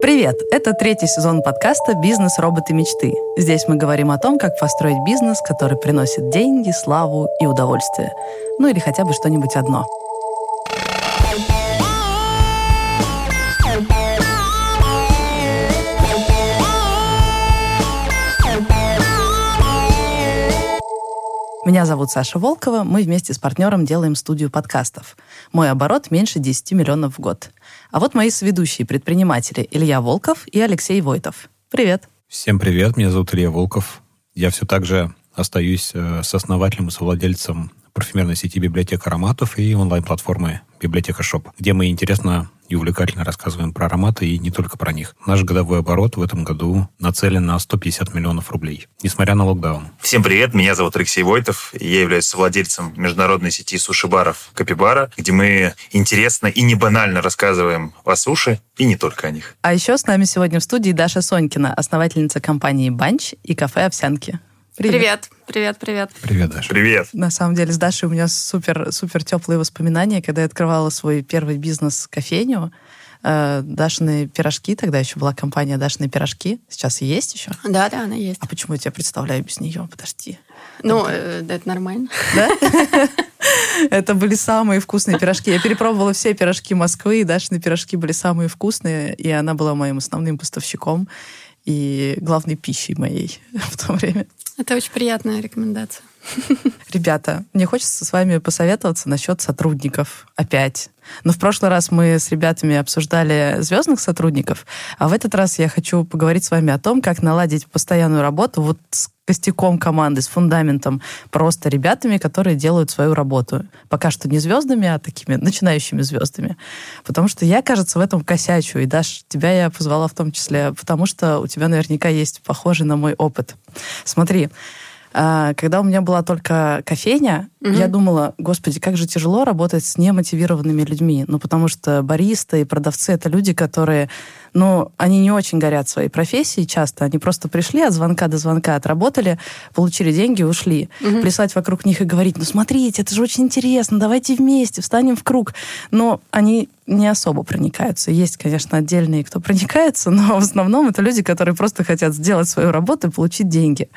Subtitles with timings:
[0.00, 0.36] Привет!
[0.52, 2.38] Это третий сезон подкаста «Бизнес.
[2.38, 2.72] Роботы.
[2.72, 3.14] Мечты».
[3.36, 8.12] Здесь мы говорим о том, как построить бизнес, который приносит деньги, славу и удовольствие.
[8.60, 9.86] Ну или хотя бы что-нибудь одно.
[21.68, 22.82] Меня зовут Саша Волкова.
[22.82, 25.18] Мы вместе с партнером делаем студию подкастов.
[25.52, 27.50] Мой оборот меньше 10 миллионов в год.
[27.90, 31.50] А вот мои соведущие предприниматели Илья Волков и Алексей Войтов.
[31.70, 32.08] Привет.
[32.26, 34.00] Всем привет, меня зовут Илья Волков.
[34.34, 40.60] Я все так же остаюсь э, сооснователем и совладельцем парфюмерной сети библиотека ароматов и онлайн-платформы
[40.80, 45.16] библиотека Shop, где мы интересно и увлекательно рассказываем про ароматы и не только про них.
[45.26, 49.88] Наш годовой оборот в этом году нацелен на 150 миллионов рублей, несмотря на локдаун.
[50.00, 55.74] Всем привет, меня зовут Алексей Войтов, я являюсь владельцем международной сети суши-баров Капибара, где мы
[55.90, 59.56] интересно и не банально рассказываем о суши и не только о них.
[59.62, 64.38] А еще с нами сегодня в студии Даша Сонькина, основательница компании «Банч» и кафе «Овсянки».
[64.78, 65.28] Привет.
[65.46, 66.10] Привет, привет.
[66.22, 66.68] Привет, Даша.
[66.68, 67.08] Привет.
[67.12, 71.22] На самом деле с Дашей у меня супер, супер теплые воспоминания, когда я открывала свой
[71.22, 72.70] первый бизнес кофейню.
[73.24, 76.60] Э, Дашины пирожки, тогда еще была компания Дашины пирожки.
[76.68, 77.50] Сейчас есть еще?
[77.64, 78.38] Да, да, она есть.
[78.40, 79.88] А почему я тебя представляю без нее?
[79.90, 80.38] Подожди.
[80.84, 82.08] Ну, э, это нормально.
[82.36, 82.48] Да?
[83.90, 85.50] Это были самые вкусные пирожки.
[85.50, 89.98] Я перепробовала все пирожки Москвы, и Дашины пирожки были самые вкусные, и она была моим
[89.98, 91.08] основным поставщиком
[91.64, 94.26] и главной пищей моей в то время.
[94.58, 96.04] Это очень приятная рекомендация.
[96.92, 100.90] Ребята, мне хочется с вами посоветоваться насчет сотрудников опять.
[101.24, 104.66] Но в прошлый раз мы с ребятами обсуждали звездных сотрудников,
[104.98, 108.62] а в этот раз я хочу поговорить с вами о том, как наладить постоянную работу
[108.62, 113.66] вот с костяком команды, с фундаментом, просто ребятами, которые делают свою работу.
[113.90, 116.56] Пока что не звездами, а такими начинающими звездами.
[117.04, 118.78] Потому что я, кажется, в этом косячу.
[118.78, 122.86] И, Даш, тебя я позвала в том числе, потому что у тебя наверняка есть похожий
[122.86, 123.54] на мой опыт.
[124.04, 124.48] Смотри,
[125.56, 127.72] когда у меня была только кофейня, угу.
[127.72, 131.24] я думала, господи, как же тяжело работать с немотивированными людьми.
[131.26, 134.10] Ну, потому что бариста и продавцы— это люди, которые,
[134.54, 137.04] ну, они не очень горят своей профессией часто.
[137.04, 139.40] Они просто пришли от звонка до звонка, отработали,
[139.74, 140.88] получили деньги, ушли.
[141.00, 141.22] Угу.
[141.22, 145.24] Плясать вокруг них и говорить, ну, смотрите, это же очень интересно, давайте вместе, встанем в
[145.24, 145.52] круг.
[145.90, 148.12] Но они не особо проникаются.
[148.12, 152.70] Есть, конечно, отдельные, кто проникается, но в основном это люди, которые просто хотят сделать свою
[152.70, 153.88] работу и получить деньги.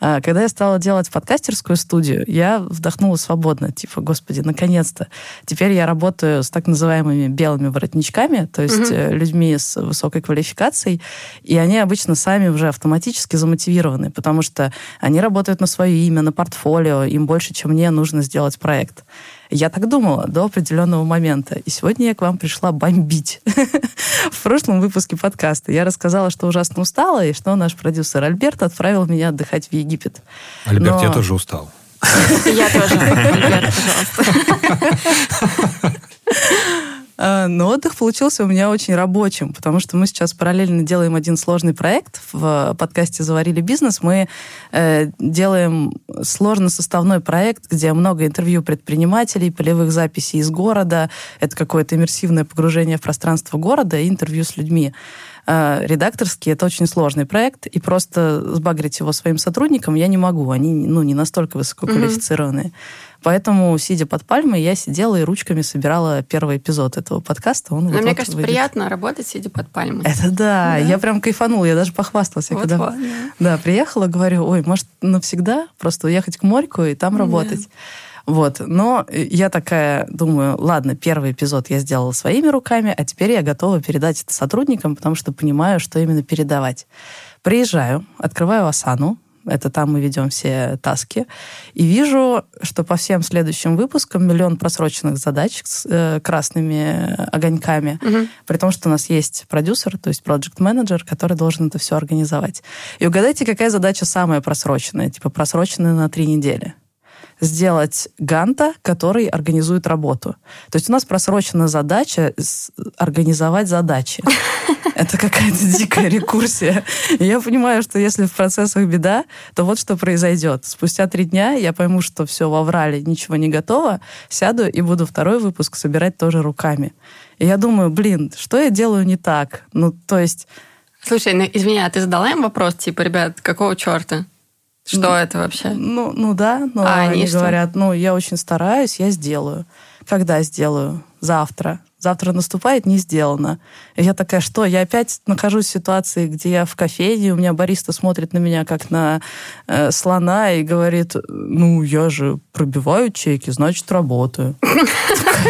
[0.00, 3.72] А, когда я стала делать подкастерскую студию, я вдохнула свободно.
[3.72, 5.08] Типа, господи, наконец-то.
[5.44, 9.12] Теперь я работаю с так называемыми белыми воротничками, то есть mm-hmm.
[9.12, 11.00] людьми с высокой квалификацией,
[11.42, 16.32] и они обычно сами уже автоматически замотивированы, потому что они работают на свое имя, на
[16.32, 19.04] портфолио, им больше, чем мне, нужно сделать проект.
[19.50, 21.56] Я так думала до определенного момента.
[21.64, 23.40] И сегодня я к вам пришла бомбить.
[24.32, 29.06] В прошлом выпуске подкаста я рассказала, что ужасно устала, и что наш продюсер Альберт отправил
[29.06, 30.20] меня отдыхать в Египет.
[30.64, 31.02] Альберт, Но...
[31.02, 31.70] я тоже устал.
[32.44, 32.94] Я тоже.
[32.98, 33.74] Альберт,
[34.16, 35.92] пожалуйста.
[37.18, 41.36] А, но отдых получился у меня очень рабочим, потому что мы сейчас параллельно делаем один
[41.36, 42.20] сложный проект.
[42.32, 44.28] В подкасте «Заварили бизнес» мы
[44.72, 51.10] э, делаем сложно-составной проект, где много интервью предпринимателей, полевых записей из города.
[51.40, 54.92] Это какое-то иммерсивное погружение в пространство города и интервью с людьми
[55.46, 60.50] редакторский это очень сложный проект, и просто сбагрить его своим сотрудникам я не могу.
[60.50, 62.66] Они ну, не настолько высококвалифицированные.
[62.66, 63.16] Mm-hmm.
[63.22, 67.74] Поэтому, сидя под пальмой, я сидела и ручками собирала первый эпизод этого подкаста.
[67.74, 68.50] Он Но вот мне вот кажется, выйдет.
[68.50, 70.04] приятно работать, сидя под пальмой.
[70.04, 70.76] Это да, да.
[70.76, 72.50] я прям кайфанула, я даже похвасталась.
[72.50, 73.56] Вот когда вот, да.
[73.56, 77.68] да, приехала, говорю, ой, может, навсегда просто уехать к морьку и там работать.
[78.26, 78.60] Вот.
[78.60, 83.80] Но я такая думаю, ладно, первый эпизод я сделала своими руками, а теперь я готова
[83.80, 86.86] передать это сотрудникам, потому что понимаю, что именно передавать.
[87.42, 91.26] Приезжаю, открываю Асану, это там мы ведем все таски.
[91.74, 98.00] И вижу, что по всем следующим выпускам миллион просроченных задач с э, красными огоньками.
[98.02, 98.28] Угу.
[98.46, 101.96] При том, что у нас есть продюсер, то есть проект менеджер который должен это все
[101.96, 102.62] организовать.
[102.98, 105.10] И угадайте, какая задача самая просроченная?
[105.10, 106.74] Типа просроченная на три недели
[107.40, 110.36] сделать ганта, который организует работу.
[110.70, 112.32] То есть у нас просрочена задача
[112.96, 114.22] организовать задачи.
[114.94, 116.82] Это какая-то дикая рекурсия.
[117.18, 119.24] И я понимаю, что если в процессах беда,
[119.54, 120.64] то вот что произойдет.
[120.64, 125.38] Спустя три дня я пойму, что все, воврали, ничего не готово, сяду и буду второй
[125.38, 126.94] выпуск собирать тоже руками.
[127.38, 129.64] И я думаю, блин, что я делаю не так?
[129.74, 130.48] Ну, то есть...
[131.02, 134.24] Слушай, ну, извини, а ты задала им вопрос, типа, ребят, какого черта?
[134.86, 135.70] Что ну, это вообще?
[135.70, 139.66] Ну, ну да, но а они, они говорят, ну, я очень стараюсь, я сделаю.
[140.06, 141.02] Когда сделаю?
[141.20, 141.80] Завтра.
[141.98, 143.58] Завтра наступает, не сделано.
[143.96, 144.64] И я такая, что?
[144.64, 148.64] Я опять нахожусь в ситуации, где я в кофейне, у меня бариста смотрит на меня
[148.64, 149.20] как на
[149.66, 154.56] э, слона и говорит, ну, я же пробиваю чеки, значит, работаю.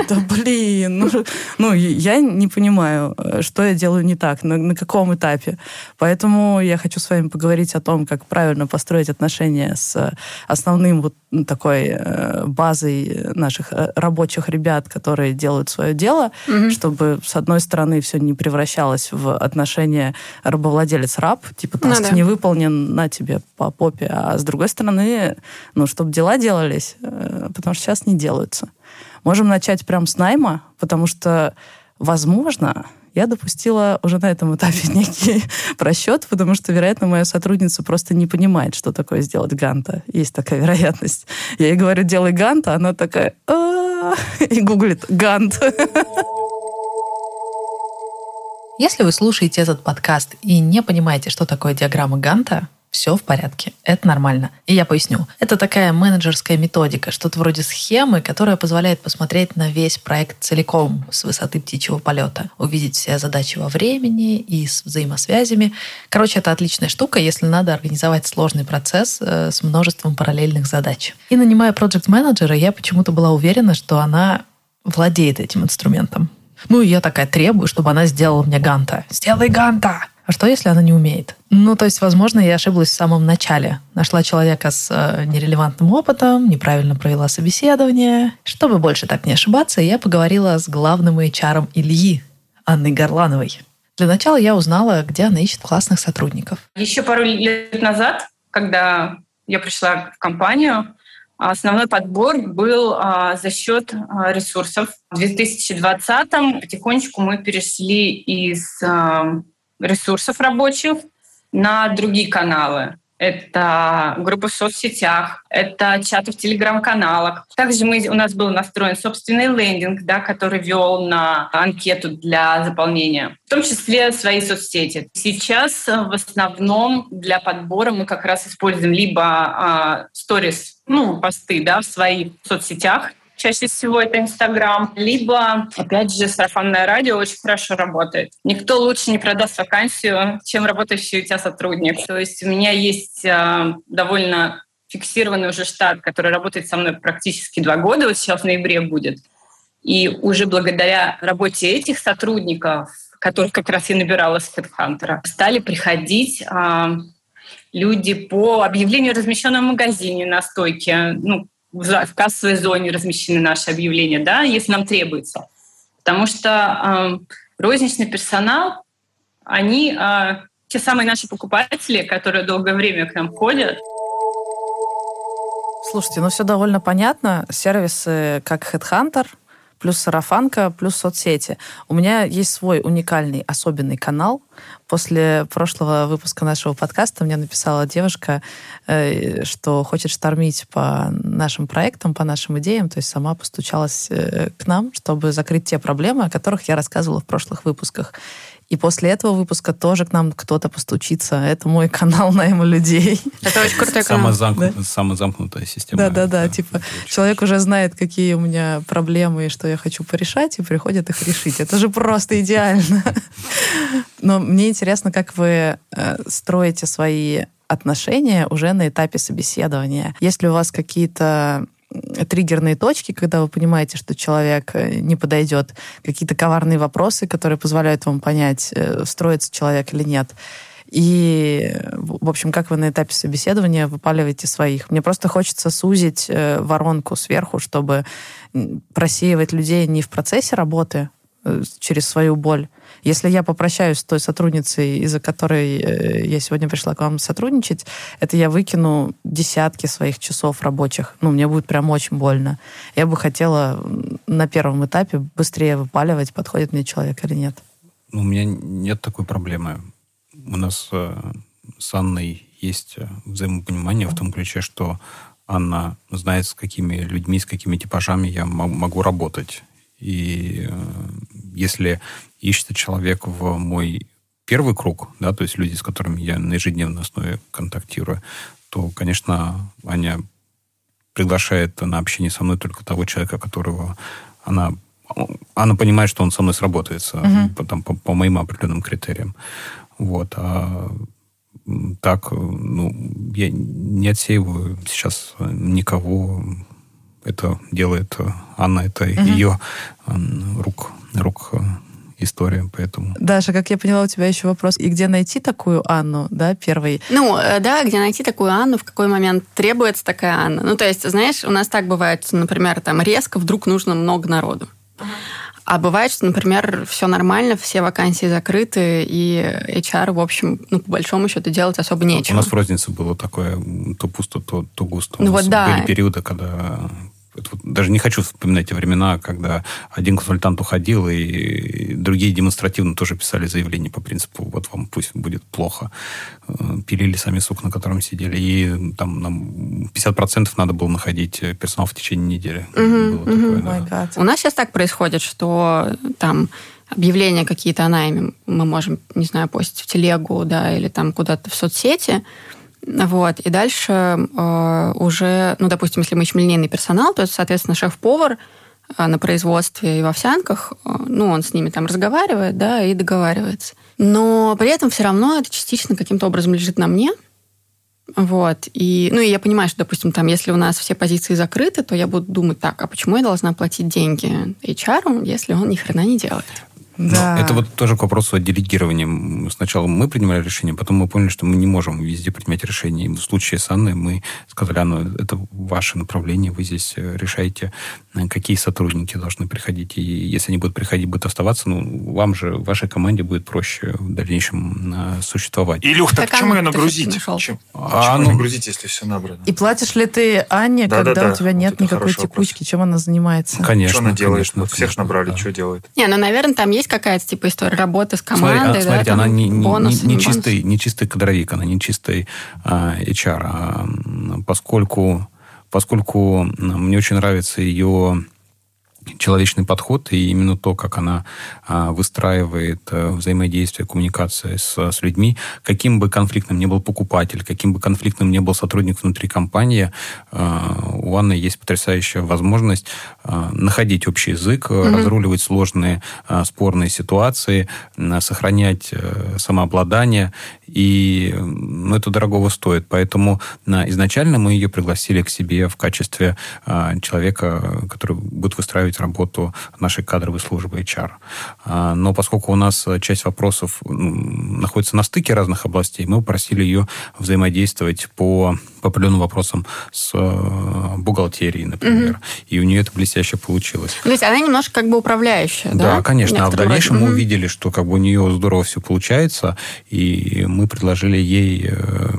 [0.08, 1.24] Да блин, ну,
[1.58, 5.58] ну, я не понимаю, э, что я делаю не так, на, каком этапе.
[5.98, 10.12] Поэтому я хочу с вами поговорить о том, как правильно построить отношения с
[10.46, 11.14] основным вот
[11.46, 16.70] такой э, базой наших э, рабочих ребят, которые делают свое дело, угу.
[16.70, 22.14] чтобы, с одной стороны, все не превращалось в отношения рабовладелец-раб, типа таск ну, да.
[22.14, 25.36] не выполнен, на тебе по попе, а с другой стороны,
[25.74, 28.68] ну, чтобы дела делались, э, потому что сейчас не делаются.
[29.24, 31.54] Можем начать прям с найма, потому что,
[31.98, 32.86] возможно,
[33.16, 35.42] я допустила уже на этом этапе некий
[35.78, 40.02] просчет, потому что, вероятно, моя сотрудница просто не понимает, что такое сделать ганта.
[40.12, 41.26] Есть такая вероятность.
[41.58, 43.34] Я ей говорю, делай ганта, она такая
[44.50, 45.58] и гуглит гант.
[48.78, 53.72] Если вы слушаете этот подкаст и не понимаете, что такое диаграмма Ганта, все в порядке,
[53.82, 54.50] это нормально.
[54.66, 55.26] И я поясню.
[55.38, 61.24] Это такая менеджерская методика, что-то вроде схемы, которая позволяет посмотреть на весь проект целиком с
[61.24, 65.72] высоты птичьего полета, увидеть все задачи во времени и с взаимосвязями.
[66.08, 71.14] Короче, это отличная штука, если надо организовать сложный процесс э, с множеством параллельных задач.
[71.30, 74.44] И нанимая проект менеджера я почему-то была уверена, что она
[74.84, 76.30] владеет этим инструментом.
[76.68, 79.04] Ну, и я такая требую, чтобы она сделала мне ганта.
[79.10, 80.06] Сделай ганта!
[80.26, 81.36] А что, если она не умеет?
[81.50, 83.78] Ну, то есть, возможно, я ошиблась в самом начале.
[83.94, 88.32] Нашла человека с э, нерелевантным опытом, неправильно провела собеседование.
[88.42, 92.24] Чтобы больше так не ошибаться, я поговорила с главным HR Ильи,
[92.64, 93.60] Анной Горлановой.
[93.96, 96.58] Для начала я узнала, где она ищет классных сотрудников.
[96.74, 100.92] Еще пару лет назад, когда я пришла в компанию,
[101.38, 104.88] Основной подбор был а, за счет а, ресурсов.
[105.10, 109.42] В 2020 потихонечку мы перешли из а,
[109.80, 110.98] ресурсов рабочих
[111.52, 112.96] на другие каналы.
[113.18, 117.46] Это группы в соцсетях, это чаты в телеграм-каналах.
[117.56, 123.38] Также мы, у нас был настроен собственный лендинг, да, который вел на анкету для заполнения,
[123.46, 125.08] в том числе свои соцсети.
[125.14, 131.80] Сейчас в основном для подбора мы как раз используем либо сторис, а, ну, посты да,
[131.80, 133.12] в своих соцсетях,
[133.46, 138.32] чаще всего это Инстаграм, либо, опять же, сарафанное радио очень хорошо работает.
[138.42, 142.04] Никто лучше не продаст вакансию, чем работающий у тебя сотрудник.
[142.06, 147.60] То есть у меня есть э, довольно фиксированный уже штат, который работает со мной практически
[147.60, 149.18] два года, вот сейчас в ноябре будет.
[149.82, 152.90] И уже благодаря работе этих сотрудников,
[153.20, 156.96] которых как раз я набирала с HeadHunter, стали приходить э,
[157.72, 164.20] люди по объявлению, размещенному в магазине на стойке, ну, в кассовой зоне размещены наши объявления,
[164.20, 165.48] да, если нам требуется.
[165.98, 168.84] Потому что э, розничный персонал,
[169.44, 173.78] они э, те самые наши покупатели, которые долгое время к нам ходят.
[175.90, 177.46] Слушайте, ну все довольно понятно.
[177.50, 179.26] Сервисы как Headhunter,
[179.78, 181.58] плюс сарафанка, плюс соцсети.
[181.88, 184.42] У меня есть свой уникальный, особенный канал.
[184.88, 188.42] После прошлого выпуска нашего подкаста мне написала девушка,
[188.86, 194.50] э, что хочет штормить по нашим проектам, по нашим идеям, то есть сама постучалась э,
[194.56, 198.12] к нам, чтобы закрыть те проблемы, о которых я рассказывала в прошлых выпусках.
[198.68, 201.36] И после этого выпуска тоже к нам кто-то постучится.
[201.36, 203.20] Это мой канал найма людей.
[203.42, 204.32] Это очень крутой канал.
[204.34, 204.58] Самозамк...
[204.58, 204.72] Да?
[204.82, 206.02] Самозамкнутая система.
[206.02, 206.48] Да-да-да.
[206.48, 211.10] Типа человек уже знает, какие у меня проблемы и что я хочу порешать, и приходит
[211.10, 211.60] их решить.
[211.60, 213.04] Это же просто идеально.
[214.20, 220.14] Но мне интересно, как вы э, строите свои отношения уже на этапе собеседования.
[220.20, 221.66] Есть ли у вас какие-то
[222.28, 228.06] триггерные точки, когда вы понимаете, что человек э, не подойдет, какие-то коварные вопросы, которые позволяют
[228.06, 230.34] вам понять, э, строится человек или нет.
[230.90, 234.90] И, в общем, как вы на этапе собеседования выпаливаете своих.
[234.90, 238.04] Мне просто хочется сузить э, воронку сверху, чтобы
[238.94, 241.10] просеивать людей не в процессе работы
[241.78, 242.68] через свою боль,
[243.02, 247.86] если я попрощаюсь с той сотрудницей, из-за которой э, я сегодня пришла к вам сотрудничать,
[248.20, 251.14] это я выкину десятки своих часов рабочих.
[251.20, 252.58] Ну, мне будет прям очень больно.
[252.96, 253.84] Я бы хотела
[254.26, 257.62] на первом этапе быстрее выпаливать, подходит мне человек или нет.
[258.12, 259.80] Ну, у меня нет такой проблемы.
[260.34, 261.14] У нас э,
[261.78, 264.98] с Анной есть э, взаимопонимание в том ключе, что
[265.46, 269.62] Анна знает, с какими людьми, с какими типажами я могу работать.
[269.98, 270.78] И э,
[271.56, 272.00] если
[272.38, 274.06] ищется человек в мой
[274.44, 278.22] первый круг, да, то есть люди, с которыми я на ежедневной основе контактирую,
[278.70, 280.20] то, конечно, Аня
[281.14, 283.96] приглашает на общение со мной только того человека, которого
[284.44, 284.72] она
[285.54, 287.22] Анна понимает, что он со мной сработается
[287.56, 289.34] по, там, по, по моим определенным критериям.
[289.98, 290.34] Вот.
[290.36, 290.90] А
[292.00, 292.92] так, ну,
[293.34, 296.44] я не отсеиваю сейчас никого.
[297.24, 299.24] Это делает э, Анна, это Мгм.
[299.24, 299.58] ее
[300.06, 301.58] рук, рук э,
[302.18, 303.14] история, поэтому...
[303.18, 304.78] Даша, как я поняла, у тебя еще вопрос.
[304.78, 307.00] И где найти такую Анну, да, первый?
[307.10, 310.62] Ну, э, да, где найти такую Анну, в какой момент требуется такая Анна.
[310.62, 314.68] Ну, то есть, знаешь, у нас так бывает, например, там резко вдруг нужно много народу.
[315.64, 320.92] А бывает, что, например, все нормально, все вакансии закрыты, и HR, в общем, ну, по
[320.92, 322.36] большому счету, делать особо У нечего.
[322.36, 323.58] нас в рознице было такое
[323.98, 325.16] то пусто, то, то густо.
[325.18, 325.72] У Ну нас вот да.
[325.74, 326.88] Были периоды, когда...
[327.36, 332.94] это вот даже не хочу вспоминать те времена, когда один консультант уходил, и другие демонстративно
[332.94, 335.90] тоже писали заявление по принципу, вот вам пусть будет плохо.
[336.48, 338.36] Э, Пилили сами сук, на котором сидели.
[338.38, 342.66] И там нам 50% надо было находить персонал в течение недели.
[342.74, 343.86] Мгм, Было такое, мгм.
[343.88, 344.10] да.
[344.16, 346.48] У нас сейчас так происходит, что там
[346.88, 351.50] объявления какие-то о найме мы можем, не знаю, постить в телегу, да, или там куда-то
[351.50, 352.22] в соцсети,
[352.86, 358.38] вот, и дальше э, уже, ну, допустим, если мы еще линейный персонал, то, соответственно, шеф-повар
[358.96, 362.94] э, на производстве и в овсянках, э, ну, он с ними там разговаривает, да, и
[362.94, 363.74] договаривается.
[363.98, 367.10] Но при этом все равно это частично каким-то образом лежит на мне,
[368.14, 368.68] вот.
[368.72, 371.96] И, ну, и я понимаю, что, допустим, там, если у нас все позиции закрыты, то
[371.96, 376.04] я буду думать так, а почему я должна платить деньги HR, если он ни хрена
[376.04, 376.44] не делает?
[376.98, 377.38] Но Да.
[377.38, 379.48] Это вот тоже к вопросу о делегировании.
[379.50, 383.06] Сначала мы принимали решение, потом мы поняли, что мы не можем везде принимать решения.
[383.06, 387.72] И в случае с Анной мы сказали, Анна, это ваше направление, вы здесь э, решаете,
[388.28, 389.96] какие сотрудники должны приходить.
[389.98, 394.12] И если они будут приходить, будут оставаться, ну, вам же, вашей команде будет проще в
[394.14, 395.84] дальнейшем э, существовать.
[395.84, 397.16] Илюх, так, Так почему ее нагрузить?
[397.38, 399.40] Чем- А, Почему ну- нагрузить, если все набрано?
[399.46, 402.46] И платишь ли ты Анне, Да-да-да, когда у тебя вот нет никакой хороший вопрос.
[402.48, 402.64] текучки?
[402.64, 403.62] Чем она занимается?
[403.62, 403.92] Конечно.
[403.94, 404.36] что она делает?
[404.36, 405.36] конечно, вот всех конечно, набрали, да.
[405.36, 405.86] что делает?
[405.96, 409.10] Не, ну, наверное, там есть какая-то типа история работы с Смотри, а, командой, да, смотрите,
[409.10, 412.26] там, она не, не- не- не чистый, не чистый кадровик, она не чистый
[412.64, 413.86] а, HR, а,
[414.46, 415.28] поскольку,
[415.76, 418.24] поскольку мне очень нравится ее
[419.18, 421.26] человечный подход и именно то, как она
[421.66, 427.74] а, выстраивает а, взаимодействие, коммуникация с, с людьми, каким бы конфликтным ни был покупатель, каким
[427.74, 429.92] бы конфликтным ни был сотрудник внутри компании,
[430.32, 432.86] а, у Анны есть потрясающая возможность
[433.22, 436.02] а, находить общий язык, а, разруливать сложные
[436.44, 437.68] спорные ситуации,
[438.20, 440.32] сохранять э, самообладание,
[440.66, 441.34] и
[441.94, 442.86] это дорогого стоит.
[442.88, 449.54] Поэтому изначально мы ее пригласили к себе в качестве а, человека, который будет выстраивать работу
[449.80, 451.12] нашей кадровой службы HR.
[451.64, 456.86] А, Но поскольку у нас часть вопросов находится на стыке разных областей, мы попросили ее
[457.18, 462.20] взаимодействовать по, по определенным вопросам с э, бухгалтерией, например.
[462.48, 463.96] И у нее это блестяще получилось.
[464.04, 465.96] То есть она немножко как бы управляющая, да?
[465.96, 466.46] Да, конечно.
[466.46, 467.12] А в дальнейшем мы Мгм.
[467.14, 469.56] увидели, что как бы у нее здорово все получается,
[469.90, 472.10] и мы предложили ей э,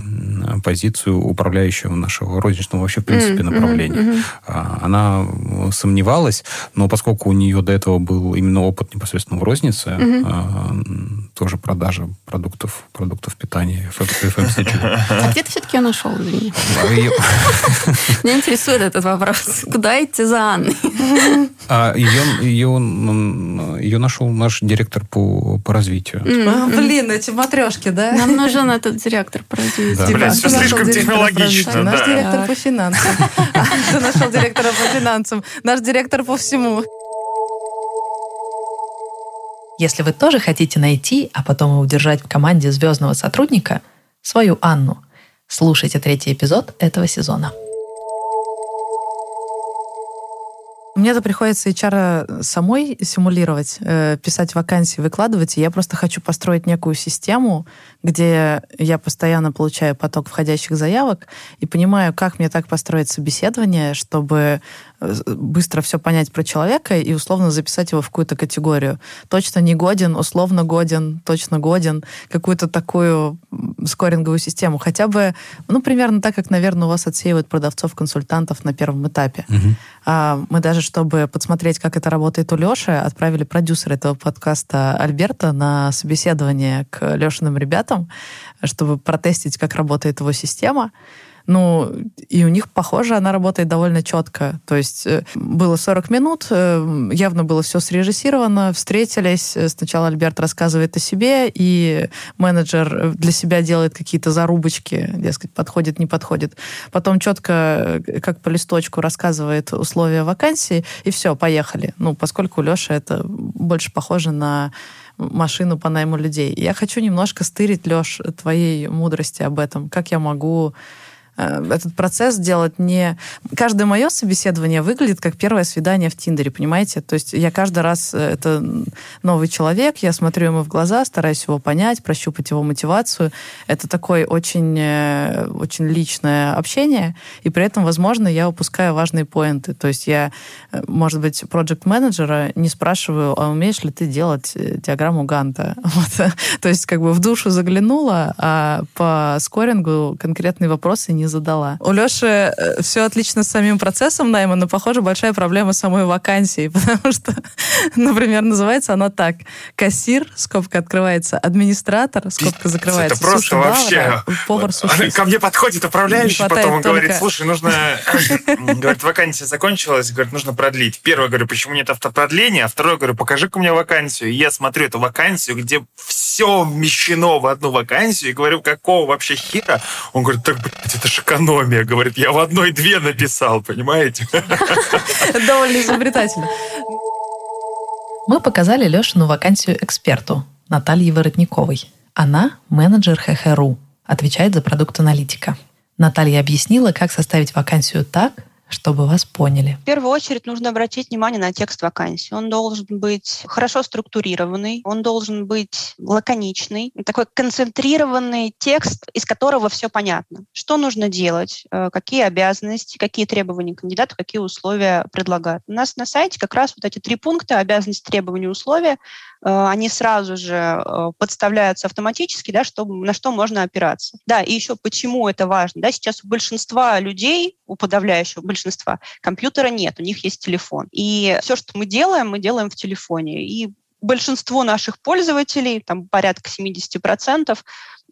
[0.63, 4.23] позицию управляющего нашего розничного вообще в принципе Мгм, направления.
[4.47, 6.43] А, Она э, сомневалась,
[6.75, 12.07] но поскольку у нее до этого был именно опыт непосредственно в рознице, м, тоже продажа
[12.25, 14.69] продуктов, продуктов питания, FMCG.
[15.09, 16.11] А где ты все-таки ее нашел,
[18.23, 19.63] Меня интересует этот вопрос.
[19.71, 20.75] Куда идти за Анной?
[21.69, 22.23] а ее,
[23.99, 26.21] нашел наш директор по, по развитию.
[26.67, 28.11] Блин, эти матрешки, да?
[28.13, 29.95] Нам нужен этот директор по развитию.
[30.43, 31.83] Нашел слишком технологично?
[31.83, 33.11] Наш директор по финансам.
[33.91, 35.43] Ты нашел директора по финансам.
[35.63, 36.83] Наш директор по всему.
[39.79, 43.81] Если вы тоже хотите найти, а потом и удержать в команде звездного сотрудника,
[44.21, 44.97] свою Анну,
[45.47, 47.51] слушайте третий эпизод этого сезона.
[50.97, 55.55] Мне-то приходится HR самой симулировать, э, писать вакансии, выкладывать.
[55.55, 57.67] И я просто хочу построить некую систему,
[58.01, 61.27] где я постоянно получаю поток входящих заявок
[61.59, 64.59] и понимаю, как мне так построить собеседование, чтобы
[64.96, 68.99] э, быстро все понять про человека и условно записать его в какую-то категорию.
[69.29, 72.03] Точно не годен, условно годен, точно годен.
[72.29, 73.37] Какую-то такую
[73.85, 74.77] скоринговую систему.
[74.77, 75.35] Хотя бы,
[75.67, 79.45] ну, примерно так, как, наверное, у вас отсеивают продавцов-консультантов на первом этапе.
[80.05, 85.51] А, Мы даже, чтобы подсмотреть, как это работает у Леши, отправили продюсера этого подкаста Альберта
[85.51, 88.09] на собеседование к Лешиным ребятам,
[88.63, 90.91] чтобы протестить, как работает его система.
[91.47, 91.89] Ну,
[92.27, 94.59] и у них, похоже, она работает довольно четко.
[94.65, 99.55] То есть э, было 40 минут, э, явно было все срежиссировано, встретились.
[99.55, 105.99] Э, сначала Альберт рассказывает о себе, и менеджер для себя делает какие-то зарубочки, дескать, подходит,
[105.99, 106.57] не подходит.
[106.91, 111.93] Потом четко, как по листочку, рассказывает условия вакансии, и все, поехали.
[111.97, 114.73] Ну, поскольку у Леши это больше похоже на
[115.17, 116.53] машину по найму людей.
[116.57, 119.87] Я хочу немножко стырить, Леш, твоей мудрости об этом.
[119.87, 120.73] Как я могу Э,
[121.37, 123.17] этот процесс делать не...
[123.55, 127.01] Каждое мое собеседование выглядит как первое свидание в Тиндере, понимаете?
[127.01, 128.13] То есть я каждый раз...
[128.13, 128.63] Э, это
[129.23, 133.31] новый человек, я смотрю ему в глаза, стараюсь его понять, прощупать его мотивацию.
[133.67, 139.73] Это такое очень, э, очень личное общение, и при этом, возможно, я упускаю важные поинты.
[139.73, 140.31] То есть я,
[140.87, 145.75] может быть, проект-менеджера не спрашиваю, а умеешь ли ты делать диаграмму Ганта?
[145.97, 146.31] Вот.
[146.61, 151.77] То есть как бы в душу заглянула, а по скорингу конкретные вопросы не задала.
[151.79, 156.67] У Леши э, все отлично с самим процессом найма, но, похоже, большая проблема самой вакансии,
[156.73, 157.35] потому что,
[157.95, 159.35] например, называется она так.
[159.75, 163.15] Кассир, скобка открывается, администратор, скобка закрывается.
[163.15, 164.23] Это просто вообще...
[164.47, 165.11] Повар суши.
[165.11, 167.71] Ко мне подходит управляющий, потом он говорит, слушай, нужно...
[168.57, 170.99] Говорит, вакансия закончилась, говорит, нужно продлить.
[171.01, 174.29] Первое, говорю, почему нет автопродления, а второе, говорю, покажи-ка мне вакансию.
[174.29, 179.35] И я смотрю эту вакансию, где все вмещено в одну вакансию, и говорю, какого вообще
[179.35, 179.81] хера?
[180.13, 181.83] Он говорит, так, блядь, это ж экономия.
[181.83, 184.27] Говорит, я в одной-две написал, понимаете?
[185.47, 186.47] Довольно изобретательно.
[188.27, 191.89] Мы показали Лешину вакансию эксперту Наталье Воротниковой.
[192.13, 195.57] Она менеджер ХХРУ, отвечает за продукт аналитика.
[195.97, 198.33] Наталья объяснила, как составить вакансию так,
[198.69, 199.77] чтобы вас поняли?
[199.81, 202.33] В первую очередь нужно обратить внимание на текст вакансии.
[202.33, 209.89] Он должен быть хорошо структурированный, он должен быть лаконичный, такой концентрированный текст, из которого все
[209.89, 210.45] понятно.
[210.51, 215.63] Что нужно делать, э, какие обязанности, какие требования кандидата, какие условия предлагают.
[215.67, 218.97] У нас на сайте как раз вот эти три пункта обязанности, требования, условия
[219.41, 224.17] они сразу же э, подставляются автоматически, да, что, на что можно опираться.
[224.25, 225.81] Да, и еще почему это важно.
[225.81, 230.87] Да, сейчас у большинства людей, у подавляющего большинства, компьютера нет, у них есть телефон.
[230.91, 233.45] И все, что мы делаем, мы делаем в телефоне.
[233.45, 237.57] И большинство наших пользователей, там порядка 70%,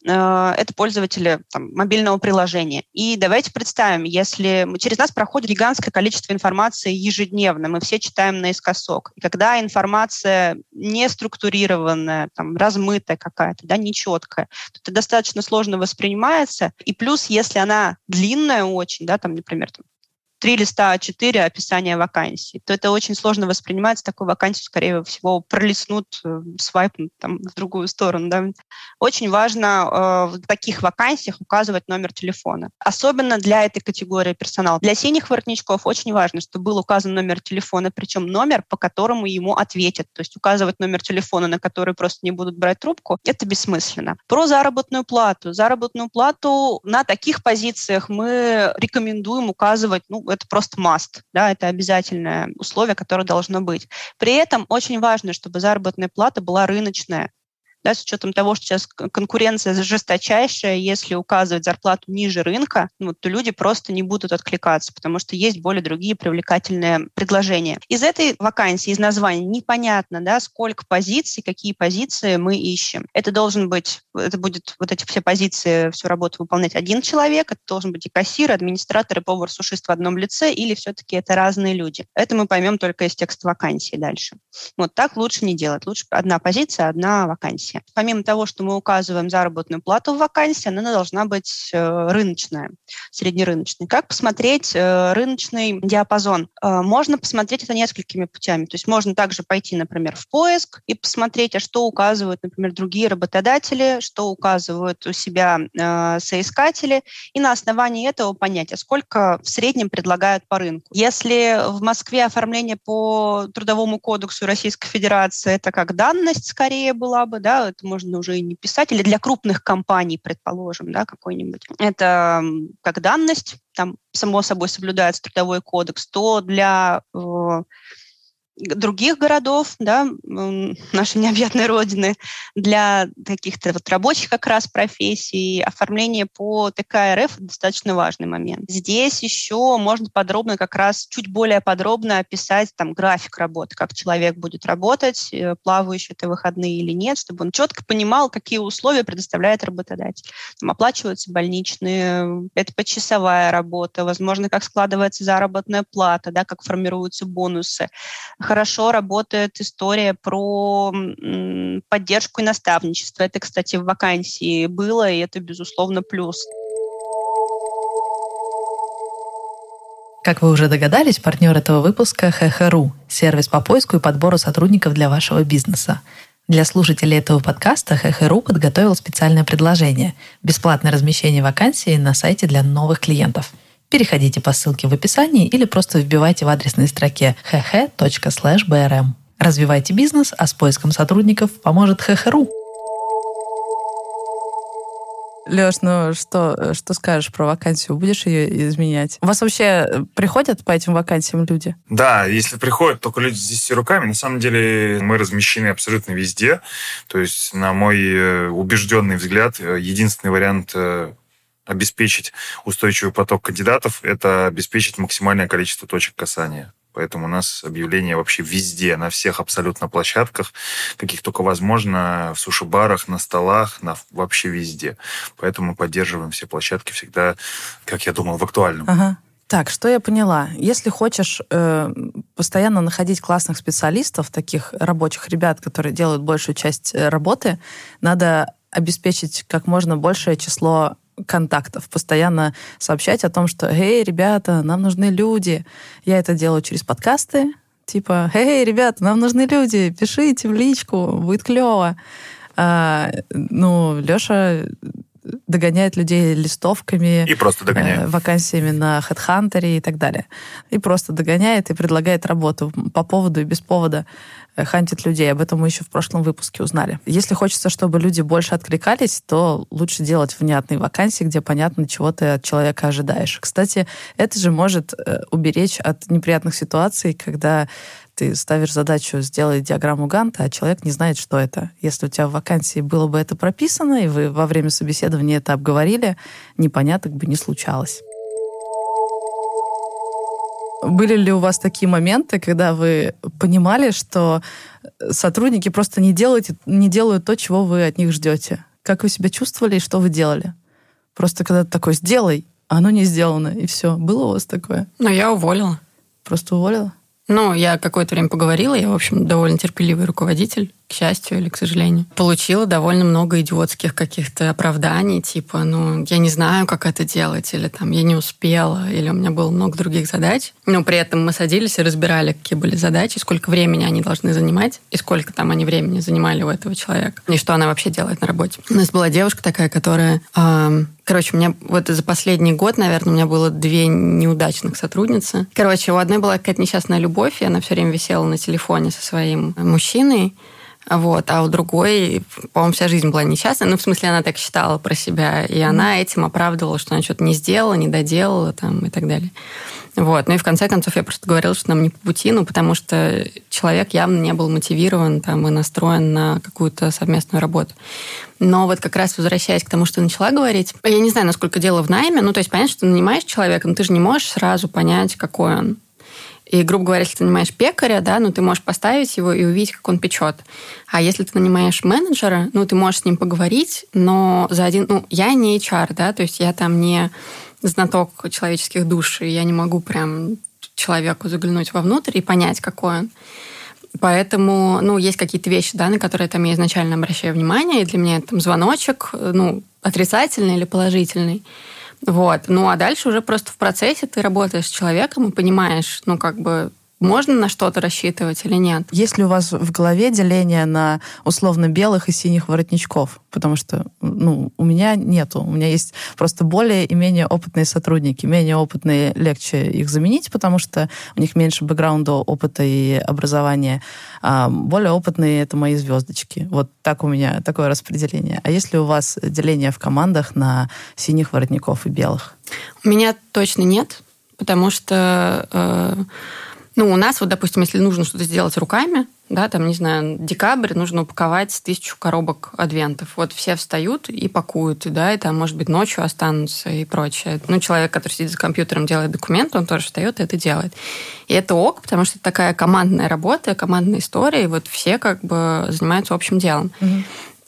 [0.08, 2.84] Э, это пользователи там, мобильного приложения.
[2.94, 9.12] И давайте представим, если через нас проходит гигантское количество информации ежедневно, мы все читаем наискосок.
[9.16, 16.72] И когда информация не структурированная, там, размытая какая-то, да, нечеткая, то это достаточно сложно воспринимается.
[16.84, 19.86] И плюс, если она длинная очень, да, там, например, там,
[20.46, 24.04] три листа А4 описания вакансии, то это очень сложно воспринимается.
[24.04, 28.30] Такую вакансию, скорее всего, пролистнут, э, свайпнут там, в другую сторону.
[28.30, 28.46] Да.
[29.00, 29.66] Очень важно
[30.32, 32.70] э, в таких вакансиях указывать номер телефона.
[32.78, 34.78] Особенно для этой категории персонала.
[34.82, 39.56] Для синих воротничков очень важно, чтобы был указан номер телефона, причем номер, по которому ему
[39.56, 40.06] ответят.
[40.14, 44.16] То есть указывать номер телефона, на который просто не будут брать трубку, это бессмысленно.
[44.28, 45.54] Про заработную плату.
[45.54, 52.50] Заработную плату на таких позициях мы рекомендуем указывать ну, это просто must, да, это обязательное
[52.58, 53.88] условие, которое должно быть.
[54.18, 57.32] При этом очень важно, чтобы заработная плата была рыночная
[57.86, 63.30] да, с учетом того, что сейчас конкуренция жесточайшая, если указывать зарплату ниже рынка, ну, то
[63.30, 67.80] люди просто не будут откликаться, потому что есть более другие привлекательные предложения.
[67.88, 73.06] Из этой вакансии, из названия непонятно, да, сколько позиций, какие позиции мы ищем.
[73.14, 77.62] Это должен быть, это будет вот эти все позиции, всю работу выполнять один человек, это
[77.68, 81.76] должен быть и кассир, и администратор, и повар-сушист в одном лице, или все-таки это разные
[81.76, 82.08] люди.
[82.16, 84.38] Это мы поймем только из текста вакансии дальше.
[84.76, 85.86] Вот так лучше не делать.
[85.86, 87.94] Лучше одна позиция, одна вакансия вакансии.
[87.94, 92.72] Помимо того, что мы указываем заработную плату в вакансии, она должна быть э, рыночная,
[93.12, 93.88] среднерыночная.
[93.88, 96.50] Как посмотреть э, рыночный диапазон?
[96.62, 98.66] Э, можно посмотреть это несколькими путями.
[98.66, 103.08] То есть можно также пойти, например, в поиск и посмотреть, а что указывают, например, другие
[103.08, 105.60] работодатели, что указывают у себя
[106.20, 110.88] соискатели, и на основании этого понять, а сколько в среднем предлагают по рынку.
[110.92, 117.40] Если в Москве оформление по Трудовому кодексу Российской Федерации это как данность скорее была бы,
[117.40, 121.66] да, это можно уже и не писать, или для крупных компаний, предположим, да, какой-нибудь.
[121.80, 122.44] Это
[122.82, 127.64] как данность, там, само собой, соблюдается трудовой кодекс, то для э,
[128.58, 132.16] других городов, да, нашей необъятной родины,
[132.56, 138.70] для каких-то вот рабочих как раз профессий, оформление по ТК РФ достаточно важный момент.
[138.70, 144.36] Здесь еще можно подробно, как раз чуть более подробно описать там график работы, как человек
[144.38, 149.64] будет работать, э, плавающие это выходные или нет, чтобы он четко понимал, какие условия предоставляет
[149.64, 150.30] работодатель.
[150.60, 157.90] Там оплачиваются больничные, это почасовая работа, возможно, как складывается заработная плата, да, как формируются бонусы,
[158.46, 160.94] хорошо работает история про
[161.90, 163.24] поддержку и наставничество.
[163.24, 166.46] Это, кстати, в вакансии было, и это, безусловно, плюс.
[170.24, 175.08] Как вы уже догадались, партнер этого выпуска– ХХРУ– сервис по поиску и подбору сотрудников для
[175.10, 176.02] вашего бизнеса.
[176.48, 183.00] Для слушателей этого подкаста ХХРУ подготовил специальное предложение– бесплатное размещение вакансий на сайте для новых
[183.02, 183.52] клиентов–
[183.96, 189.06] Переходите по ссылке в описании или просто вбивайте в адресной строке hh.brm.
[189.40, 192.50] Развивайте бизнес, а с поиском сотрудников поможет ХХРУ.
[195.48, 197.96] Леш, ну что, что скажешь про вакансию?
[197.96, 199.18] Будешь ее изменять?
[199.22, 201.74] У вас вообще приходят по этим вакансиям люди?
[201.90, 206.60] Да, если приходят только люди с 10 руками, на самом деле мы размещены абсолютно везде.
[207.08, 211.14] То есть, на мой э, убежденный взгляд, э, единственный вариант э,
[211.66, 216.74] обеспечить устойчивый поток кандидатов, это обеспечить максимальное количество точек касания.
[216.96, 220.54] Поэтому у нас объявления вообще везде, на всех абсолютно площадках,
[220.96, 224.98] каких только возможно, в суши-барах, на столах, на, вообще везде.
[225.36, 227.36] Поэтому мы поддерживаем все площадки всегда,
[227.84, 228.90] как я думал, в актуальном.
[228.90, 229.18] Ага.
[229.48, 230.50] Так, что я поняла?
[230.56, 231.94] Если хочешь э,
[232.34, 237.60] постоянно находить классных специалистов, таких рабочих ребят, которые делают большую часть э, работы,
[238.02, 244.82] надо обеспечить как можно большее число контактов, постоянно сообщать о том, что «Эй, ребята, нам
[244.82, 245.66] нужны люди».
[246.04, 247.54] Я это делаю через подкасты,
[247.86, 251.96] типа «Эй, ребята, нам нужны люди, пишите в личку, будет клево».
[252.58, 254.64] А, ну, Леша
[255.48, 258.02] догоняет людей листовками, и просто догоняет.
[258.02, 260.26] Э, вакансиями на HeadHunter и так далее.
[260.70, 264.06] И просто догоняет и предлагает работу по поводу и без повода.
[264.56, 265.32] Хантит людей.
[265.32, 267.00] Об этом мы еще в прошлом выпуске узнали.
[267.06, 272.28] Если хочется, чтобы люди больше откликались, то лучше делать внятные вакансии, где понятно, чего ты
[272.28, 273.40] от человека ожидаешь.
[273.42, 273.88] Кстати,
[274.18, 277.68] это же может э, уберечь от неприятных ситуаций, когда
[278.16, 281.72] ты ставишь задачу сделать диаграмму Ганта, а человек не знает, что это.
[281.82, 285.54] Если у тебя в вакансии было бы это прописано, и вы во время собеседования это
[285.54, 286.16] обговорили,
[286.58, 288.02] непоняток бы не случалось.
[290.90, 294.42] Были ли у вас такие моменты, когда вы понимали, что
[295.10, 298.64] сотрудники просто не делают, не делают то, чего вы от них ждете?
[298.84, 300.54] Как вы себя чувствовали и что вы делали?
[301.16, 303.96] Просто когда ты такой «сделай», а оно не сделано, и все.
[303.96, 304.88] Было у вас такое?
[305.00, 305.80] Ну, я уволила.
[306.24, 306.94] Просто уволила?
[307.28, 311.58] Ну, я какое-то время поговорила, я, в общем, довольно терпеливый руководитель, к счастью или к
[311.58, 312.06] сожалению.
[312.16, 317.68] Получила довольно много идиотских каких-то оправданий, типа, ну, я не знаю, как это делать, или
[317.68, 320.54] там, я не успела, или у меня было много других задач.
[320.66, 324.82] Но при этом мы садились и разбирали, какие были задачи, сколько времени они должны занимать,
[324.92, 328.28] и сколько там они времени занимали у этого человека, и что она вообще делает на
[328.28, 328.60] работе.
[328.70, 333.12] У нас была девушка такая, которая э, Короче, у меня вот за последний год, наверное,
[333.12, 335.46] у меня было две неудачных сотрудницы.
[335.54, 339.06] Короче, у одной была какая-то несчастная любовь, и она все время висела на телефоне со
[339.06, 340.34] своим мужчиной.
[340.90, 343.68] Вот, а у другой, по-моему, вся жизнь была несчастная.
[343.68, 345.46] Ну, в смысле, она так считала про себя.
[345.46, 349.32] И она этим оправдывала, что она что-то не сделала, не доделала там, и так далее.
[349.96, 350.28] Вот.
[350.28, 352.76] Ну и в конце концов я просто говорила, что нам не по пути, ну, потому
[352.76, 357.74] что человек явно не был мотивирован там, и настроен на какую-то совместную работу.
[358.40, 361.82] Но вот как раз возвращаясь к тому, что начала говорить, я не знаю, насколько дело
[361.82, 364.30] в найме, ну, то есть понятно, что ты нанимаешь человека, но ты же не можешь
[364.30, 365.78] сразу понять, какой он.
[366.46, 369.72] И, грубо говоря, если ты нанимаешь пекаря, да, ну, ты можешь поставить его и увидеть,
[369.72, 370.36] как он печет.
[370.88, 374.86] А если ты нанимаешь менеджера, ну, ты можешь с ним поговорить, но за один...
[374.88, 377.10] Ну, я не HR, да, то есть я там не
[377.64, 380.38] знаток человеческих душ, и я не могу прям
[380.76, 383.10] человеку заглянуть вовнутрь и понять, какой он.
[384.00, 387.98] Поэтому, ну, есть какие-то вещи, да, на которые там я изначально обращаю внимание, и для
[387.98, 391.44] меня это там звоночек, ну, отрицательный или положительный.
[392.06, 392.44] Вот.
[392.48, 396.40] Ну, а дальше уже просто в процессе ты работаешь с человеком и понимаешь, ну, как
[396.40, 398.88] бы, можно на что-то рассчитывать или нет?
[398.92, 403.20] Есть ли у вас в голове деление на условно белых и синих воротничков?
[403.32, 405.42] Потому что ну, у меня нету.
[405.42, 408.26] У меня есть просто более и менее опытные сотрудники.
[408.26, 413.84] Менее опытные легче их заменить, потому что у них меньше бэкграунда, опыта и образования.
[414.22, 416.48] А более опытные— это мои звездочки.
[416.50, 418.40] Вот так у меня такое распределение.
[418.44, 422.36] А есть ли у вас деление в командах на синих воротников и белых?
[422.86, 424.02] У меня точно нет,
[424.38, 425.50] потому что...
[425.52, 426.04] Э
[426.76, 430.74] Ну, у нас вот, допустим, если нужно что-то сделать руками, да, там, не знаю, декабрь,
[430.74, 433.14] нужно упаковать тысячу коробок адвентов.
[433.16, 437.40] Вот все встают и пакуют, да, и там, может быть, ночью останутся и прочее.
[437.48, 440.74] Ну, человек, который сидит за компьютером, делает документы, он тоже встает и это делает.
[441.28, 445.22] И это ок, потому что это такая командная работа, командная история, и вот все как
[445.22, 446.72] бы занимаются общим делом.
[446.82, 447.04] Угу.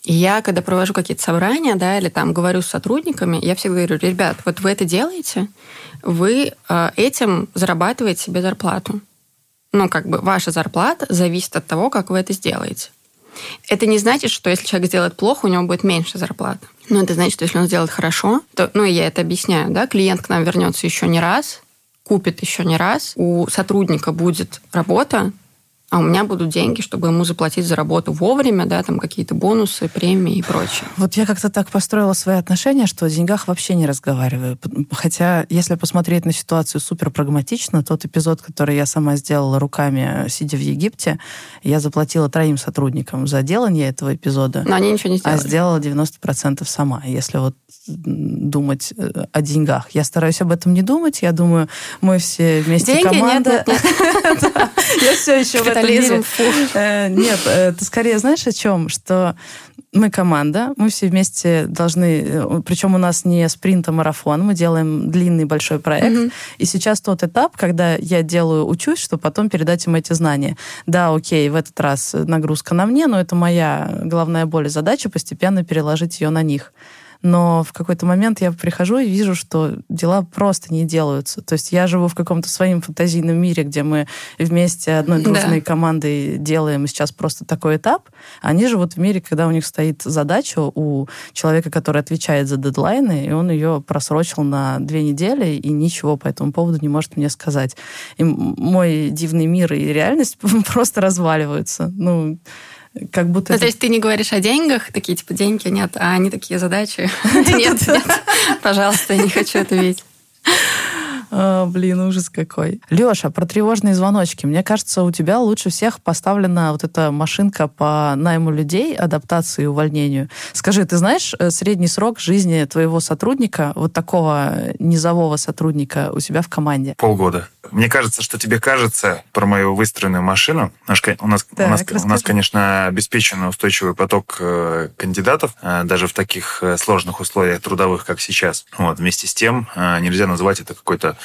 [0.05, 3.97] И я, когда провожу какие-то собрания, да, или там говорю с сотрудниками, я всегда говорю,
[3.97, 5.49] ребят, вот вы это делаете,
[6.01, 9.01] вы э, этим зарабатываете себе зарплату
[9.71, 12.89] ну, как бы ваша зарплата зависит от того, как вы это сделаете.
[13.67, 16.67] Это не значит, что если человек сделает плохо, у него будет меньше зарплаты.
[16.89, 20.21] Но это значит, что если он сделает хорошо, то, ну, я это объясняю, да, клиент
[20.21, 21.62] к нам вернется еще не раз,
[22.03, 25.32] купит еще не раз, у сотрудника будет работа,
[25.89, 29.88] а у меня будут деньги, чтобы ему заплатить за работу вовремя, да, там какие-то бонусы,
[29.88, 30.86] премии и прочее.
[30.97, 34.60] Вот я как-то так построила свои отношения, что о деньгах вообще не разговариваю.
[34.91, 40.58] Хотя, если посмотреть на ситуацию супер прагматично, тот эпизод, который я сама сделала руками, сидя
[40.58, 41.19] в Египте,
[41.63, 44.63] я заплатила троим сотрудникам за делание этого эпизода.
[44.67, 45.39] Но они ничего не сделали.
[45.39, 47.02] А сделала 90% сама.
[47.06, 47.56] Если вот
[47.88, 49.89] думать э, о деньгах.
[49.91, 51.21] Я стараюсь об этом не думать.
[51.21, 51.69] Я думаю,
[52.02, 53.19] мы все вместе Деньги?
[53.19, 53.65] команда.
[55.02, 56.23] Я все еще в мире.
[56.73, 58.89] Э, нет, это скорее знаешь о чем?
[58.89, 59.35] Что
[59.93, 64.53] мы команда, мы все вместе должны, э, причем у нас не спринт, а марафон, мы
[64.53, 66.15] делаем длинный большой проект.
[66.15, 66.31] Mm-hmm.
[66.57, 70.57] И сейчас тот этап, когда я делаю, учусь, чтобы потом передать им эти знания.
[70.85, 75.09] Да, окей, в этот раз нагрузка на мне, но это моя главная боль и задача
[75.09, 76.73] постепенно переложить ее на них
[77.21, 81.41] но в какой-то момент я прихожу и вижу, что дела просто не делаются.
[81.41, 84.08] То есть я живу в каком-то своем фантазийном мире, где мы
[84.39, 85.65] вместе одной дружной да.
[85.65, 88.10] командой делаем сейчас просто такой этап.
[88.41, 93.25] Они живут в мире, когда у них стоит задача у человека, который отвечает за дедлайны,
[93.25, 97.30] и он ее просрочил на две недели и ничего по этому поводу не может мне
[97.30, 97.75] сказать.
[98.17, 101.91] И мой дивный мир и реальность просто разваливаются.
[101.95, 102.39] Ну,
[103.12, 103.53] как будто...
[103.53, 106.60] Ну, то есть ты не говоришь о деньгах, такие типа деньги нет, а они такие
[106.60, 107.10] задачи.
[107.33, 108.03] Нет, нет,
[108.62, 110.03] пожалуйста, я не хочу это видеть.
[111.31, 112.81] А, блин, ужас какой.
[112.89, 114.45] Леша, про тревожные звоночки.
[114.45, 119.65] Мне кажется, у тебя лучше всех поставлена вот эта машинка по найму людей, адаптации и
[119.65, 120.29] увольнению.
[120.53, 126.41] Скажи, ты знаешь э, средний срок жизни твоего сотрудника, вот такого низового сотрудника у себя
[126.41, 126.95] в команде?
[126.97, 127.47] Полгода.
[127.71, 130.71] Мне кажется, что тебе кажется про мою выстроенную машину.
[130.87, 136.07] У нас, так, у нас, у нас конечно, обеспечен устойчивый поток э, кандидатов, э, даже
[136.07, 138.65] в таких э, сложных условиях трудовых, как сейчас.
[138.77, 138.99] Вот.
[138.99, 141.16] Вместе с тем, нельзя назвать это какой-то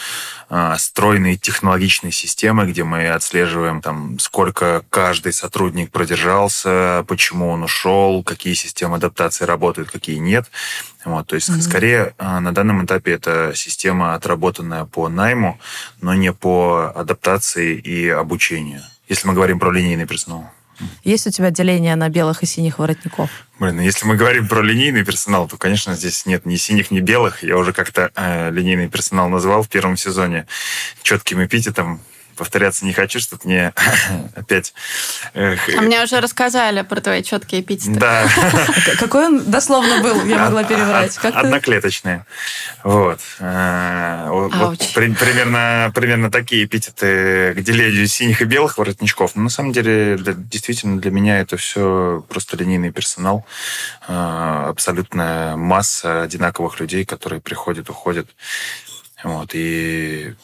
[0.77, 8.55] стройной технологичной системой, где мы отслеживаем, там, сколько каждый сотрудник продержался, почему он ушел, какие
[8.55, 10.51] системы адаптации работают, какие нет.
[11.05, 11.61] Вот, то есть, mm-hmm.
[11.63, 15.59] скорее, а, на данном этапе это система, отработанная по найму,
[16.01, 20.51] но не по адаптации и обучению, если мы говорим про линейный персонал.
[21.05, 23.31] Есть у тебя деление на белых и синих воротников?
[23.59, 27.01] Блин, ну если мы говорим про линейный персонал, то, конечно, здесь нет ни синих, ни
[27.01, 27.43] белых.
[27.43, 30.47] Я уже как-то э, линейный персонал назвал в первом сезоне
[31.03, 32.01] четким эпитетом
[32.37, 33.73] повторяться не хочу, чтобы мне
[34.35, 34.75] опять...
[35.35, 37.99] А мне уже рассказали про твои четкие эпитеты.
[37.99, 38.29] Да.
[38.99, 41.17] Какой он дословно был, я могла переврать.
[41.19, 42.25] Одноклеточные.
[42.85, 43.21] Вот.
[43.39, 49.35] Вот примерно, примерно такие эпитеты к делению синих и белых воротничков.
[49.37, 53.47] Но на самом деле, действительно, для меня это все просто линейный персонал.
[54.09, 58.29] Э, абсолютная масса одинаковых людей, которые приходят, уходят.
[59.23, 59.51] Вот.
[59.53, 60.35] И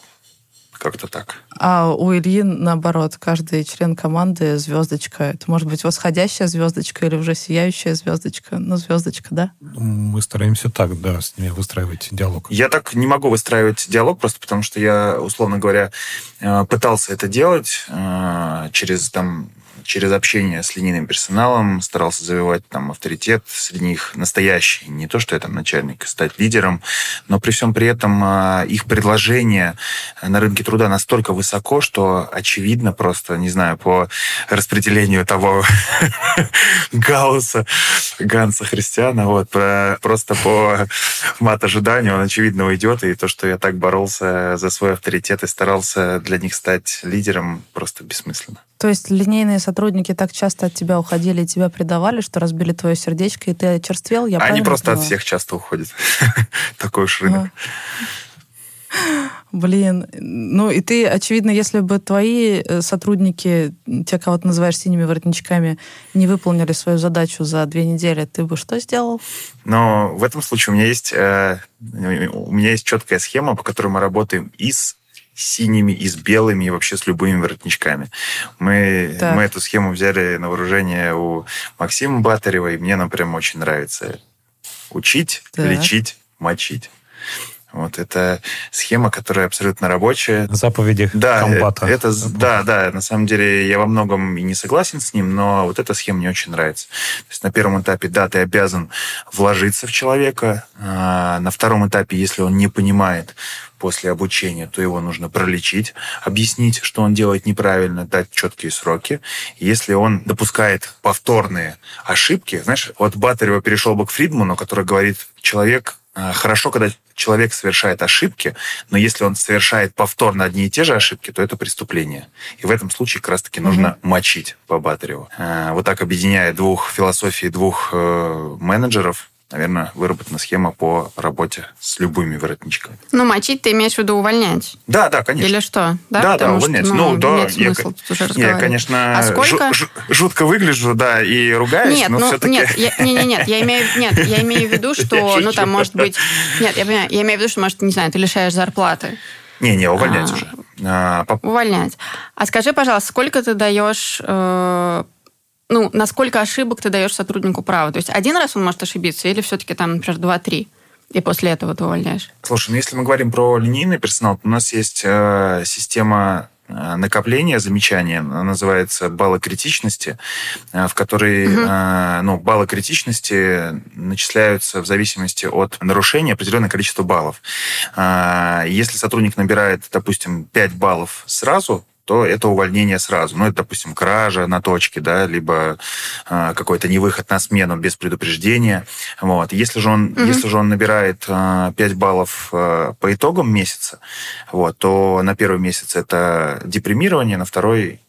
[0.79, 1.35] как-то так.
[1.57, 5.25] А у Ильи, наоборот, каждый член команды звездочка.
[5.25, 8.57] Это может быть восходящая звездочка или уже сияющая звездочка.
[8.57, 9.51] Ну, звездочка, да?
[9.59, 12.47] Мы стараемся так, да, с ними выстраивать диалог.
[12.49, 15.91] Я так не могу выстраивать диалог, просто потому что я, условно говоря,
[16.39, 19.51] э, пытался это делать э, через там
[19.89, 24.87] через общение с линейным персоналом старался завивать там авторитет среди них настоящий.
[24.87, 26.83] Не то, что я там начальник, стать лидером,
[27.27, 29.75] но при всем при этом а, их предложение
[30.21, 34.07] на рынке труда настолько высоко, что очевидно просто, не знаю, по
[34.47, 35.65] распределению того
[36.91, 37.65] Гаусса,
[38.19, 39.49] Ганса Христиана, вот,
[40.01, 40.87] просто по
[41.39, 45.47] мат ожиданию он, очевидно, уйдет, и то, что я так боролся за свой авторитет и
[45.47, 48.59] старался для них стать лидером, просто бессмысленно.
[48.79, 52.95] То есть линейные сотрудники так часто от тебя уходили и тебя предавали, что разбили твое
[52.95, 54.25] сердечко, и ты очерствел?
[54.25, 55.01] Я Они просто поняла?
[55.01, 55.89] от всех часто уходят.
[56.77, 57.49] Такой уж рынок.
[59.51, 63.73] Блин, ну и ты, очевидно, если бы твои э, сотрудники,
[64.05, 65.77] те, кого ты называешь синими воротничками,
[66.13, 69.19] не выполнили свою задачу за две недели, ты бы что сделал?
[69.65, 73.87] Но в этом случае у меня есть, э, у меня есть четкая схема, по которой
[73.87, 74.95] мы работаем и с
[75.39, 78.09] синими, и с белыми, и вообще с любыми воротничками.
[78.59, 81.45] Мы, мы эту схему взяли на вооружение у
[81.77, 84.19] Максима Батарева, и мне она прям очень нравится.
[84.91, 85.65] Учить, так.
[85.65, 86.89] лечить, мочить.
[87.71, 90.47] Вот это схема, которая абсолютно рабочая.
[90.51, 91.85] Заповеди да, комбата.
[91.85, 95.65] Это, да, да, на самом деле я во многом и не согласен с ним, но
[95.65, 96.87] вот эта схема мне очень нравится.
[96.87, 98.89] То есть на первом этапе, да, ты обязан
[99.31, 100.65] вложиться в человека.
[100.81, 103.35] А на втором этапе, если он не понимает
[103.79, 109.21] после обучения, то его нужно пролечить, объяснить, что он делает неправильно, дать четкие сроки.
[109.57, 115.99] Если он допускает повторные ошибки, знаешь, вот Батарева перешел бы к Фридману, который говорит, человек
[116.15, 118.55] а, хорошо, когда человек совершает ошибки,
[118.89, 122.27] но если он совершает повторно одни и те же ошибки, то это преступление.
[122.57, 123.99] И в этом случае как раз-таки нужно mm-hmm.
[124.07, 125.29] мочить по Батареву.
[125.37, 131.99] А, вот так объединяя двух философий двух э, менеджеров, наверное, выработана схема по работе с
[131.99, 132.97] любыми воротничками.
[133.11, 134.77] Ну, мочить ты имеешь в виду увольнять?
[134.87, 135.47] Да, да, конечно.
[135.47, 135.97] Или что?
[136.09, 136.85] Да, да, да увольнять.
[136.85, 139.71] Что, ну, ну, да, нет я, смысла тут уже я, конечно, а сколько?
[140.09, 142.51] Жутко выгляжу, да, и ругаюсь, нет, но ну, все-таки...
[142.51, 145.69] Нет, я, не, не, нет, я имею, нет, я имею в виду, что, ну, там,
[145.69, 146.15] может быть...
[146.59, 149.17] Нет, я понимаю, я имею в виду, что, может, не знаю, ты лишаешь зарплаты.
[149.59, 150.47] Не-не, увольнять а, уже.
[150.85, 151.39] А, по...
[151.45, 151.97] Увольнять.
[152.35, 155.03] А скажи, пожалуйста, сколько ты даешь э,
[155.69, 157.91] ну, насколько ошибок ты даешь сотруднику право?
[157.91, 160.67] То есть один раз он может ошибиться или все-таки там, например, два-три?
[161.11, 162.31] И после этого ты увольняешь?
[162.43, 166.95] Слушай, ну если мы говорим про линейный персонал, то у нас есть э, система э,
[166.97, 170.19] накопления замечания, она называется баллы критичности,
[170.71, 171.65] э, в которой угу.
[171.67, 177.41] э, ну, баллы критичности начисляются в зависимости от нарушения определенное количество баллов.
[177.97, 183.37] Если сотрудник набирает, допустим, 5 баллов сразу, то это увольнение сразу.
[183.37, 185.77] Ну, это, допустим, кража на точке, да, либо
[186.27, 188.87] э, какой-то невыход на смену без предупреждения.
[189.21, 189.53] Вот.
[189.53, 190.25] Если же он, mm-hmm.
[190.25, 193.99] если же он набирает э, 5 баллов э, по итогам месяца,
[194.51, 197.99] вот, то на первый месяц это депримирование, на второй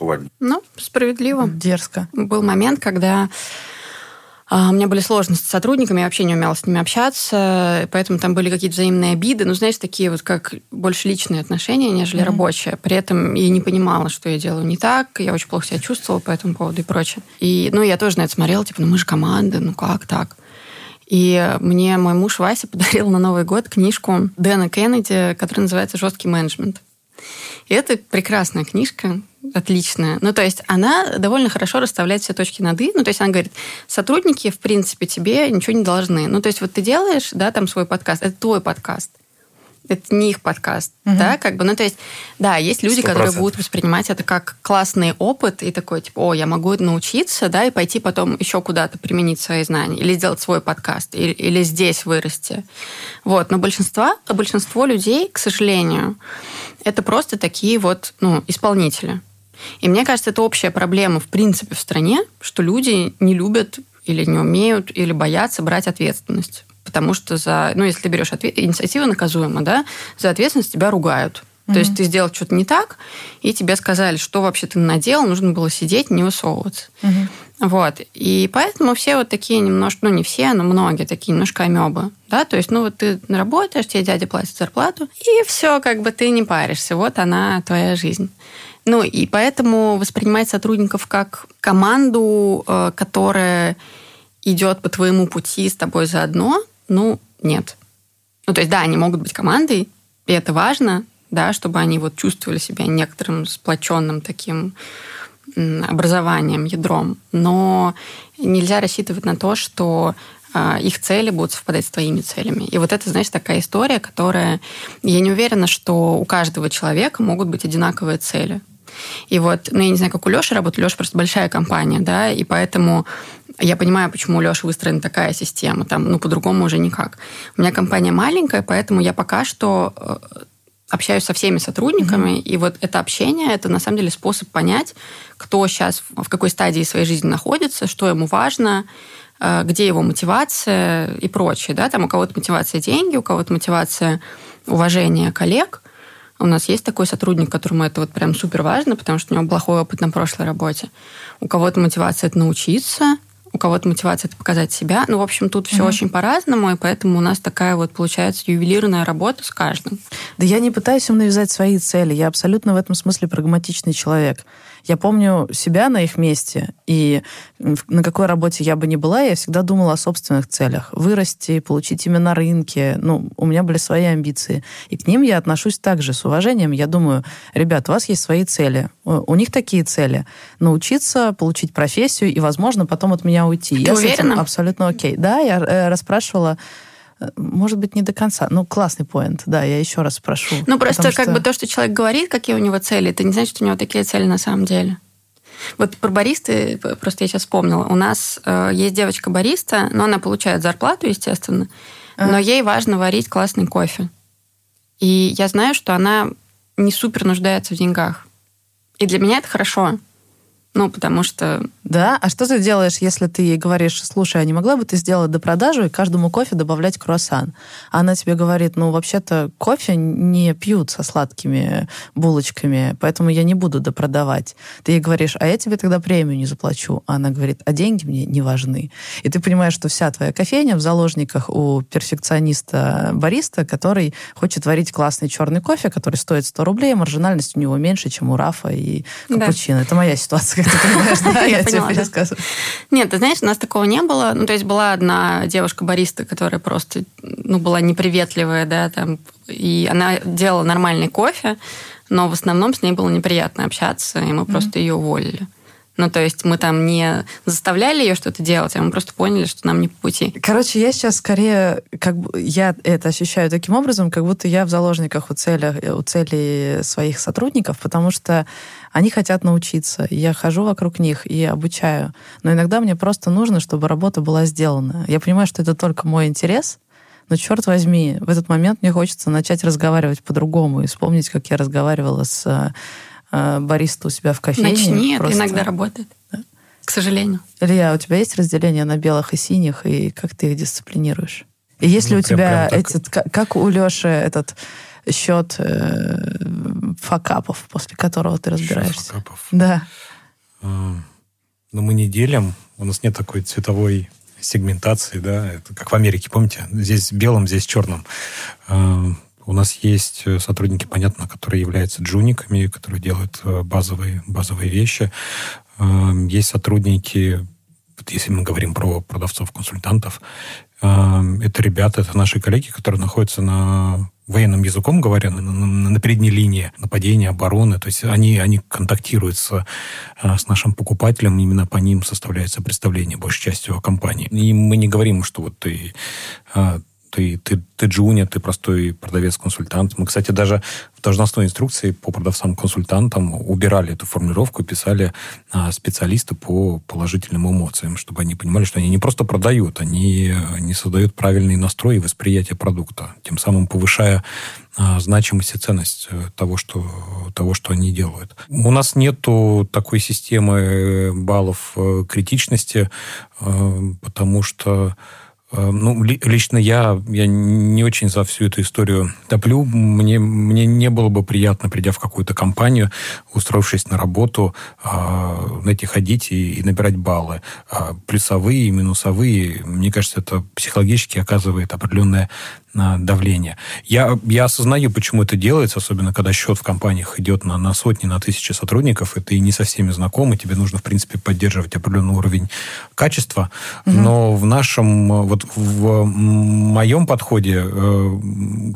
[0.00, 0.32] увольнение.
[0.40, 1.46] Ну, справедливо.
[1.46, 2.08] Дерзко.
[2.14, 3.28] Был момент, когда а,
[4.54, 8.34] у меня были сложности с сотрудниками, я вообще не умела с ними общаться, поэтому там
[8.34, 12.26] были какие-то взаимные обиды, ну, знаешь, такие вот как больше личные отношения, нежели mm-hmm.
[12.26, 12.76] рабочие.
[12.76, 16.20] При этом я не понимала, что я делаю не так, я очень плохо себя чувствовала
[16.20, 17.22] по этому поводу и прочее.
[17.40, 20.36] И, ну, я тоже на это смотрела, типа, ну, мы же команда, ну, как так?
[21.06, 26.28] И мне мой муж Вася подарил на Новый год книжку Дэна Кеннеди, которая называется «Жесткий
[26.28, 26.82] менеджмент».
[27.68, 29.20] И это прекрасная книжка,
[29.54, 30.18] отличная.
[30.20, 32.92] Ну, то есть она довольно хорошо расставляет все точки над «и».
[32.94, 33.52] Ну, то есть она говорит,
[33.86, 36.28] сотрудники, в принципе, тебе ничего не должны.
[36.28, 39.10] Ну, то есть вот ты делаешь, да, там свой подкаст, это твой подкаст
[39.88, 41.16] это не их подкаст, угу.
[41.16, 41.96] да, как бы, ну, то есть,
[42.38, 43.02] да, есть люди, 100%.
[43.02, 47.64] которые будут воспринимать это как классный опыт и такой, типа, о, я могу научиться, да,
[47.64, 52.06] и пойти потом еще куда-то применить свои знания, или сделать свой подкаст, или, или здесь
[52.06, 52.64] вырасти.
[53.24, 56.16] Вот, но большинство, большинство людей, к сожалению,
[56.84, 59.20] это просто такие вот, ну, исполнители.
[59.80, 64.24] И мне кажется, это общая проблема, в принципе, в стране, что люди не любят или
[64.24, 69.06] не умеют, или боятся брать ответственность потому что за, ну, если ты берешь ответ, инициатива
[69.06, 69.84] наказуема, да,
[70.18, 71.42] за ответственность тебя ругают.
[71.66, 71.72] Mm-hmm.
[71.72, 72.98] То есть ты сделал что-то не так,
[73.40, 76.86] и тебе сказали, что вообще ты наделал, нужно было сидеть, не высовываться.
[77.02, 77.28] Mm-hmm.
[77.60, 78.00] Вот.
[78.14, 82.10] И поэтому все вот такие немножко, ну не все, но многие такие немножко амебы.
[82.28, 82.44] Да?
[82.44, 86.30] То есть, ну вот ты работаешь, тебе дядя платит зарплату, и все, как бы ты
[86.30, 86.96] не паришься.
[86.96, 88.30] Вот она, твоя жизнь.
[88.84, 93.76] Ну и поэтому воспринимать сотрудников как команду, э, которая
[94.42, 97.76] идет по твоему пути с тобой заодно, ну, нет.
[98.46, 99.88] Ну, то есть, да, они могут быть командой,
[100.26, 104.74] и это важно, да, чтобы они вот чувствовали себя некоторым сплоченным таким
[105.56, 107.18] образованием, ядром.
[107.30, 107.94] Но
[108.38, 110.14] нельзя рассчитывать на то, что
[110.54, 112.64] а, их цели будут совпадать с твоими целями.
[112.64, 114.60] И вот это, знаешь, такая история, которая...
[115.02, 118.60] Я не уверена, что у каждого человека могут быть одинаковые цели.
[119.28, 120.84] И вот, ну, я не знаю, как у Леши работает.
[120.84, 123.06] Леша просто большая компания, да, и поэтому
[123.60, 125.84] я понимаю, почему у Леши выстроена такая система.
[125.84, 127.18] Там, ну, по-другому уже никак.
[127.56, 130.16] У меня компания маленькая, поэтому я пока что э,
[130.90, 132.42] общаюсь со всеми сотрудниками, mm-hmm.
[132.42, 134.94] и вот это общение, это на самом деле способ понять,
[135.36, 138.84] кто сейчас в какой стадии своей жизни находится, что ему важно,
[139.40, 141.74] э, где его мотивация и прочее.
[141.74, 141.88] Да?
[141.88, 144.20] Там у кого-то мотивация деньги, у кого-то мотивация
[144.66, 145.82] уважение коллег.
[146.42, 149.48] У нас есть такой сотрудник, которому это вот прям супер важно, потому что у него
[149.48, 150.90] плохой опыт на прошлой работе.
[151.38, 153.16] У кого-то мотивация это научиться,
[153.52, 155.04] у кого-то мотивация это показать себя.
[155.06, 155.86] Ну, в общем, тут все mm-hmm.
[155.86, 160.00] очень по-разному, и поэтому у нас такая вот получается ювелирная работа с каждым.
[160.36, 162.12] Да я не пытаюсь им навязать свои цели.
[162.12, 164.44] Я абсолютно в этом смысле прагматичный человек.
[164.84, 167.22] Я помню себя на их месте, и
[167.58, 170.90] на какой работе я бы ни была, я всегда думала о собственных целях.
[170.92, 172.96] Вырасти, получить имя на рынке.
[173.00, 174.64] Ну, у меня были свои амбиции.
[174.88, 176.72] И к ним я отношусь также с уважением.
[176.72, 178.88] Я думаю, ребят, у вас есть свои цели.
[179.04, 180.26] У них такие цели.
[180.58, 183.76] Научиться, получить профессию и, возможно, потом от меня уйти.
[183.76, 184.16] Ты я уверена?
[184.16, 185.16] с этим абсолютно окей.
[185.16, 186.58] Да, я э, расспрашивала
[187.36, 188.46] может быть, не до конца.
[188.50, 190.54] Ну, классный поинт, да, я еще раз спрошу.
[190.66, 193.24] Ну, просто Потому как что- бы то, что человек говорит, какие у него цели, это
[193.24, 194.98] не значит, что у него такие цели на самом деле.
[195.78, 197.84] Вот про баристы, просто я сейчас вспомнила.
[197.84, 201.68] У нас э, есть девочка-бариста, но она получает зарплату, естественно,
[202.16, 204.08] но ей важно варить классный кофе.
[204.98, 206.28] И я знаю, что она
[206.76, 208.26] не супер нуждается в деньгах.
[208.98, 209.98] И для меня это хорошо.
[210.74, 212.18] Ну, потому что Да?
[212.22, 215.30] А что ты делаешь, если ты ей говоришь, слушай, а не могла бы ты сделать
[215.30, 217.52] до продажу и каждому кофе добавлять круассан?
[217.90, 223.52] А она тебе говорит, ну, вообще-то кофе не пьют со сладкими булочками, поэтому я не
[223.52, 224.56] буду допродавать.
[224.82, 227.02] Ты ей говоришь, а я тебе тогда премию не заплачу.
[227.06, 228.90] А она говорит, а деньги мне не важны.
[229.22, 235.28] И ты понимаешь, что вся твоя кофейня в заложниках у перфекциониста-бариста, который хочет варить классный
[235.28, 239.38] черный кофе, который стоит 100 рублей, маржинальность у него меньше, чем у Рафа и Да.
[239.38, 239.78] капучино.
[239.78, 241.42] Это моя ситуация, как ты понимаешь, да?
[241.44, 242.42] Я тебе пересказываю.
[242.90, 244.32] Нет, ты знаешь, у нас такого не было.
[244.34, 250.18] Ну, то есть была одна девушка-бариста, которая просто, ну, была неприветливая, да, там, и она
[250.24, 251.56] делала нормальный кофе,
[252.08, 255.46] но в основном с ней было неприятно общаться, и мы просто ее уволили.
[255.98, 259.66] Ну, то есть мы там не заставляли ее что-то делать, а мы просто поняли, что
[259.66, 260.34] нам не по пути.
[260.42, 264.70] Короче, я сейчас скорее, как бы, я это ощущаю таким образом, как будто я в
[264.70, 268.46] заложниках у, целях, у целей своих сотрудников, потому что
[268.92, 270.04] они хотят научиться.
[270.04, 272.14] и Я хожу вокруг них и обучаю.
[272.42, 275.04] Но иногда мне просто нужно, чтобы работа была сделана.
[275.08, 276.78] Я понимаю, что это только мой интерес,
[277.28, 281.56] но черт возьми, в этот момент мне хочется начать разговаривать по-другому и вспомнить, как я
[281.56, 282.72] разговаривала с э,
[283.32, 284.70] э, бариста у себя в кофейне.
[284.70, 286.08] Начни, это Просто- иногда работает.
[286.84, 287.40] К сожалению.
[287.60, 291.46] Илья, у тебя есть разделение на белых и синих, и как ты их дисциплинируешь?
[291.78, 292.90] И если Ну, у прям- тебя прям так.
[292.96, 294.56] эти, ка- как у Леши этот
[295.10, 296.36] счет э,
[297.00, 299.12] факапов, после которого ты разбираешься?
[299.14, 299.46] Факапов.
[299.50, 299.82] Да.
[300.62, 300.94] А,
[301.72, 302.54] Но мы не делим.
[302.78, 304.08] У нас нет такой цветовой
[304.40, 306.66] сегментации, да, это как в Америке, помните?
[306.72, 308.04] Здесь белым, здесь черным.
[308.68, 309.06] А,
[309.44, 315.10] У нас есть э, сотрудники, понятно, которые являются джуниками, которые делают э, базовые, базовые вещи.
[315.78, 317.46] А, Есть сотрудники,
[318.08, 320.20] если мы говорим про продавцов-консультантов,
[320.80, 326.72] это ребята, это наши коллеги, которые находятся на военным языком говоря, на, на- передней линии
[326.78, 327.78] нападения, обороны.
[327.78, 329.64] То есть они, они контактируют с,
[330.20, 334.26] а, с нашим покупателем, именно по ним составляется представление большей частью о компании.
[334.28, 335.94] И мы не говорим, что вот ты
[336.54, 336.80] а,
[337.12, 339.98] ты, ты, ты джуниор, ты простой продавец-консультант.
[339.98, 340.62] Мы, кстати, даже
[340.96, 345.12] в должностной инструкции по продавцам-консультантам убирали эту формулировку и писали
[345.50, 350.72] а, специалисты по положительным эмоциям, чтобы они понимали, что они не просто продают, они не
[350.72, 354.24] создают правильный настрой и восприятие продукта, тем самым повышая
[354.74, 356.82] а, значимость и ценность э, того что,
[357.34, 358.34] того, что они делают.
[358.48, 362.88] У нас нету такой системы э, баллов э, критичности,
[363.40, 364.96] э, потому что
[365.54, 369.64] Ну, ли- лично я, я не очень за всю эту историю топлю.
[369.64, 372.90] Мне, мне не было бы приятно, придя в какую-то компанию,
[373.34, 377.42] устроившись на работу, а, знаете, ходить и, и набирать баллы.
[377.70, 379.62] А, Плюсовые, минусовые.
[379.64, 383.56] Мне кажется, это психологически оказывает определенное а, давление.
[383.84, 388.06] Я, я осознаю, почему это делается, особенно когда счет в компаниях идет на, на сотни,
[388.06, 391.74] на тысячи сотрудников, и ты не со всеми знаком, и тебе нужно, в принципе, поддерживать
[391.76, 392.48] определенный уровень
[392.94, 393.50] качества.
[393.84, 398.18] Но в нашем, вот в моем подходе, э,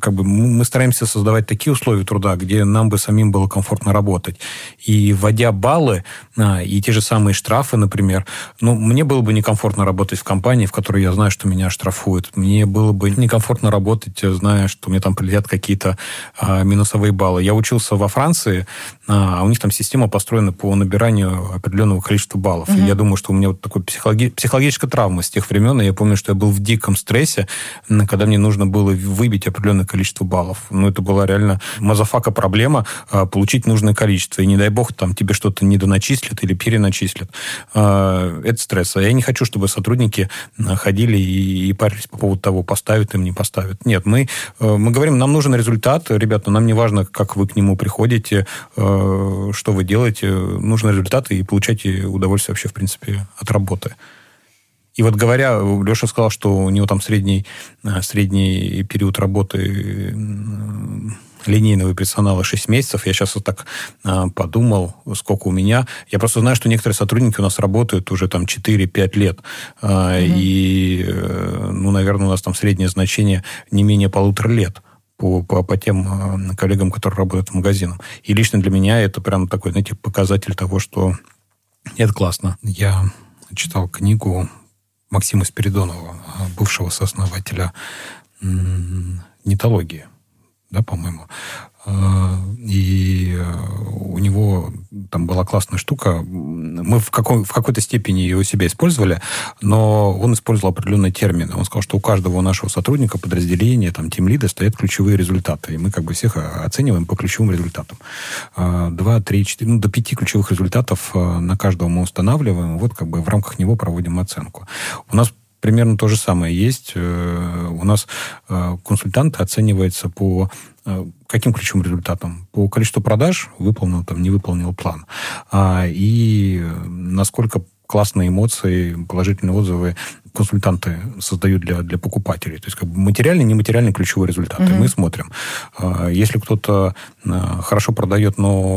[0.00, 4.38] как бы мы стараемся создавать такие условия труда, где нам бы самим было комфортно работать.
[4.84, 6.04] И вводя баллы
[6.36, 8.26] а, и те же самые штрафы, например,
[8.60, 12.36] ну, мне было бы некомфортно работать в компании, в которой я знаю, что меня штрафуют.
[12.36, 15.96] Мне было бы некомфортно работать, э, зная, что мне там прилетят какие-то
[16.38, 17.42] а, минусовые баллы.
[17.42, 18.66] Я учился во Франции,
[19.06, 22.68] а у них там система построена по набиранию определенного количества баллов.
[22.68, 25.80] И я думаю, что у меня вот такой психологи- психологическая травма с тех времен.
[25.80, 27.46] И я помню, что я был в диком стрессе,
[28.08, 30.64] когда мне нужно было выбить определенное количество баллов.
[30.70, 34.42] Ну, это была реально motherfucker проблема а, получить нужное количество.
[34.42, 37.30] И не дай бог, там тебе что-то недоначислят или переначислят.
[37.74, 38.96] А, Это стресс.
[38.96, 40.28] А я не хочу, чтобы сотрудники
[40.58, 43.75] а, ходили и, и парились по поводу того, поставят им, не поставят.
[43.84, 44.28] Нет, мы,
[44.60, 46.10] э, мы говорим, нам нужен результат.
[46.10, 48.46] Ребята, нам не важно, как вы к нему приходите,
[48.76, 50.30] э, что вы делаете.
[50.30, 53.94] Нужен результат и получайте удовольствие вообще, в принципе, от работы.
[54.94, 57.44] И вот говоря, Леша сказал, что у него там средний,
[57.84, 60.14] э, средний период работы
[61.46, 63.06] линейного персонала 6 месяцев.
[63.06, 63.66] Я сейчас вот так
[64.04, 65.86] а, подумал, сколько у меня.
[66.10, 69.40] Я просто знаю, что некоторые сотрудники у нас работают уже там 4-5 лет.
[69.80, 70.34] А, mm-hmm.
[70.36, 74.82] И, э, ну, наверное, у нас там среднее значение не менее полутора лет
[75.16, 77.98] по, по, по тем э, коллегам, которые работают в магазинах.
[78.22, 81.14] И лично для меня это прям такой, знаете, показатель того, что
[81.96, 82.58] это классно.
[82.62, 83.10] Я
[83.54, 84.48] читал книгу
[85.10, 86.16] Максима Спиридонова,
[86.56, 87.72] бывшего сооснователя
[89.44, 90.06] нетологии
[90.70, 91.26] да, по-моему.
[91.88, 93.44] А, и э,
[93.92, 94.72] у него
[95.10, 96.20] там была классная штука.
[96.26, 99.20] Мы в, какой, в какой-то степени его себя использовали,
[99.60, 101.54] но он использовал определенные термины.
[101.54, 105.74] Он сказал, что у каждого нашего сотрудника, подразделения, там, тимлида стоят ключевые результаты.
[105.74, 107.98] И мы как бы всех оцениваем по ключевым результатам.
[108.56, 112.78] А, два, три, четыре, ну, до пяти ключевых результатов э, на каждого мы устанавливаем.
[112.78, 114.66] Вот как бы в рамках него проводим оценку.
[115.12, 115.32] У нас
[115.66, 116.92] примерно то же самое есть.
[116.94, 118.06] Э, у нас
[118.48, 120.48] э, консультанты оцениваются по
[120.84, 122.46] э, каким ключевым результатам?
[122.52, 125.06] По количеству продаж, выполнил там, не выполнил план.
[125.50, 129.96] А, и насколько классные эмоции, положительные отзывы
[130.36, 132.58] консультанты создают для, для покупателей.
[132.58, 134.60] То есть как бы материальный, нематериальный ключевой результат.
[134.60, 134.68] Угу.
[134.68, 135.32] И мы смотрим.
[135.78, 138.76] А, если кто-то а, хорошо продает, но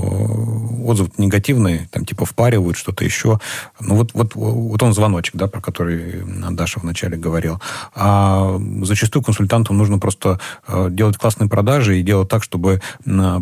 [0.85, 3.39] отзыв негативный, там типа впаривают что-то еще,
[3.79, 7.61] ну вот, вот, вот он звоночек, да, про который Даша вначале говорил.
[7.93, 12.81] А зачастую консультантам нужно просто а, делать классные продажи и делать так, чтобы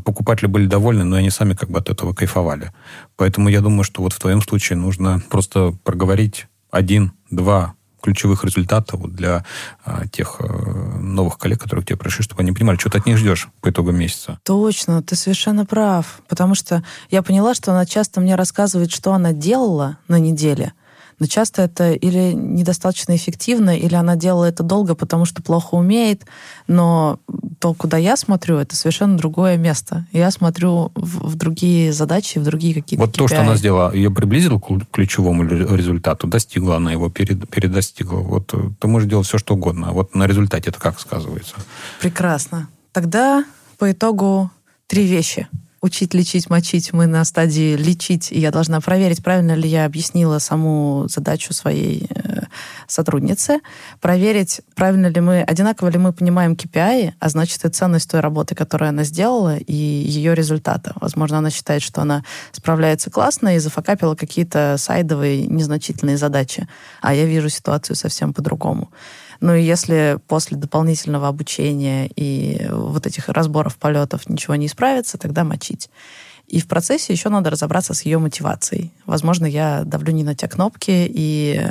[0.04, 2.72] покупатели были довольны, но они сами как бы от этого кайфовали.
[3.16, 9.12] Поэтому я думаю, что вот в твоем случае нужно просто проговорить один, два ключевых результатов
[9.14, 9.46] для
[9.84, 13.06] а, тех а, новых коллег, которые к тебе пришли, чтобы они понимали, что ты от
[13.06, 14.40] них ждешь по итогу месяца.
[14.44, 16.22] Точно, ты совершенно прав.
[16.28, 20.74] Потому что я поняла, что она часто мне рассказывает, что она делала на неделе,
[21.20, 26.26] но часто это или недостаточно эффективно, или она делала это долго, потому что плохо умеет,
[26.68, 27.20] но
[27.60, 30.06] то, куда я смотрю, это совершенно другое место.
[30.12, 33.18] Я смотрю в, в другие задачи, в другие какие-то Вот KPI.
[33.18, 38.20] то, что она сделала, ее приблизила к ключевому результату, достигла она его, перед, передостигла.
[38.20, 39.90] Вот э, ты можешь делать все, что угодно.
[39.90, 41.56] А вот на результате это как сказывается?
[42.00, 42.68] Прекрасно.
[42.92, 43.44] Тогда
[43.78, 44.52] по итогу
[44.88, 45.48] три вещи–
[45.82, 50.40] учить, лечить, мочить, мы на стадии лечить, и я должна проверить, правильно ли я объяснила
[50.40, 52.44] саму задачу своей э,
[52.88, 53.60] сотрудницы,
[54.02, 58.56] проверить, правильно ли мы, одинаково ли мы понимаем KPI, а значит и ценность той работы,
[58.56, 60.94] которую она сделала, и ее результата.
[61.00, 66.68] Возможно, она считает, что она справляется классно и зафакапила какие-то сайдовые незначительные задачи,
[67.02, 68.90] а я вижу ситуацию совсем по-другому.
[69.40, 75.44] Ну и если после дополнительного обучения и вот этих разборов полетов ничего не исправится, тогда
[75.44, 75.90] мочить.
[76.48, 78.94] И в процессе еще надо разобраться с ее мотивацией.
[79.06, 81.62] Возможно, я давлю не на те кнопки и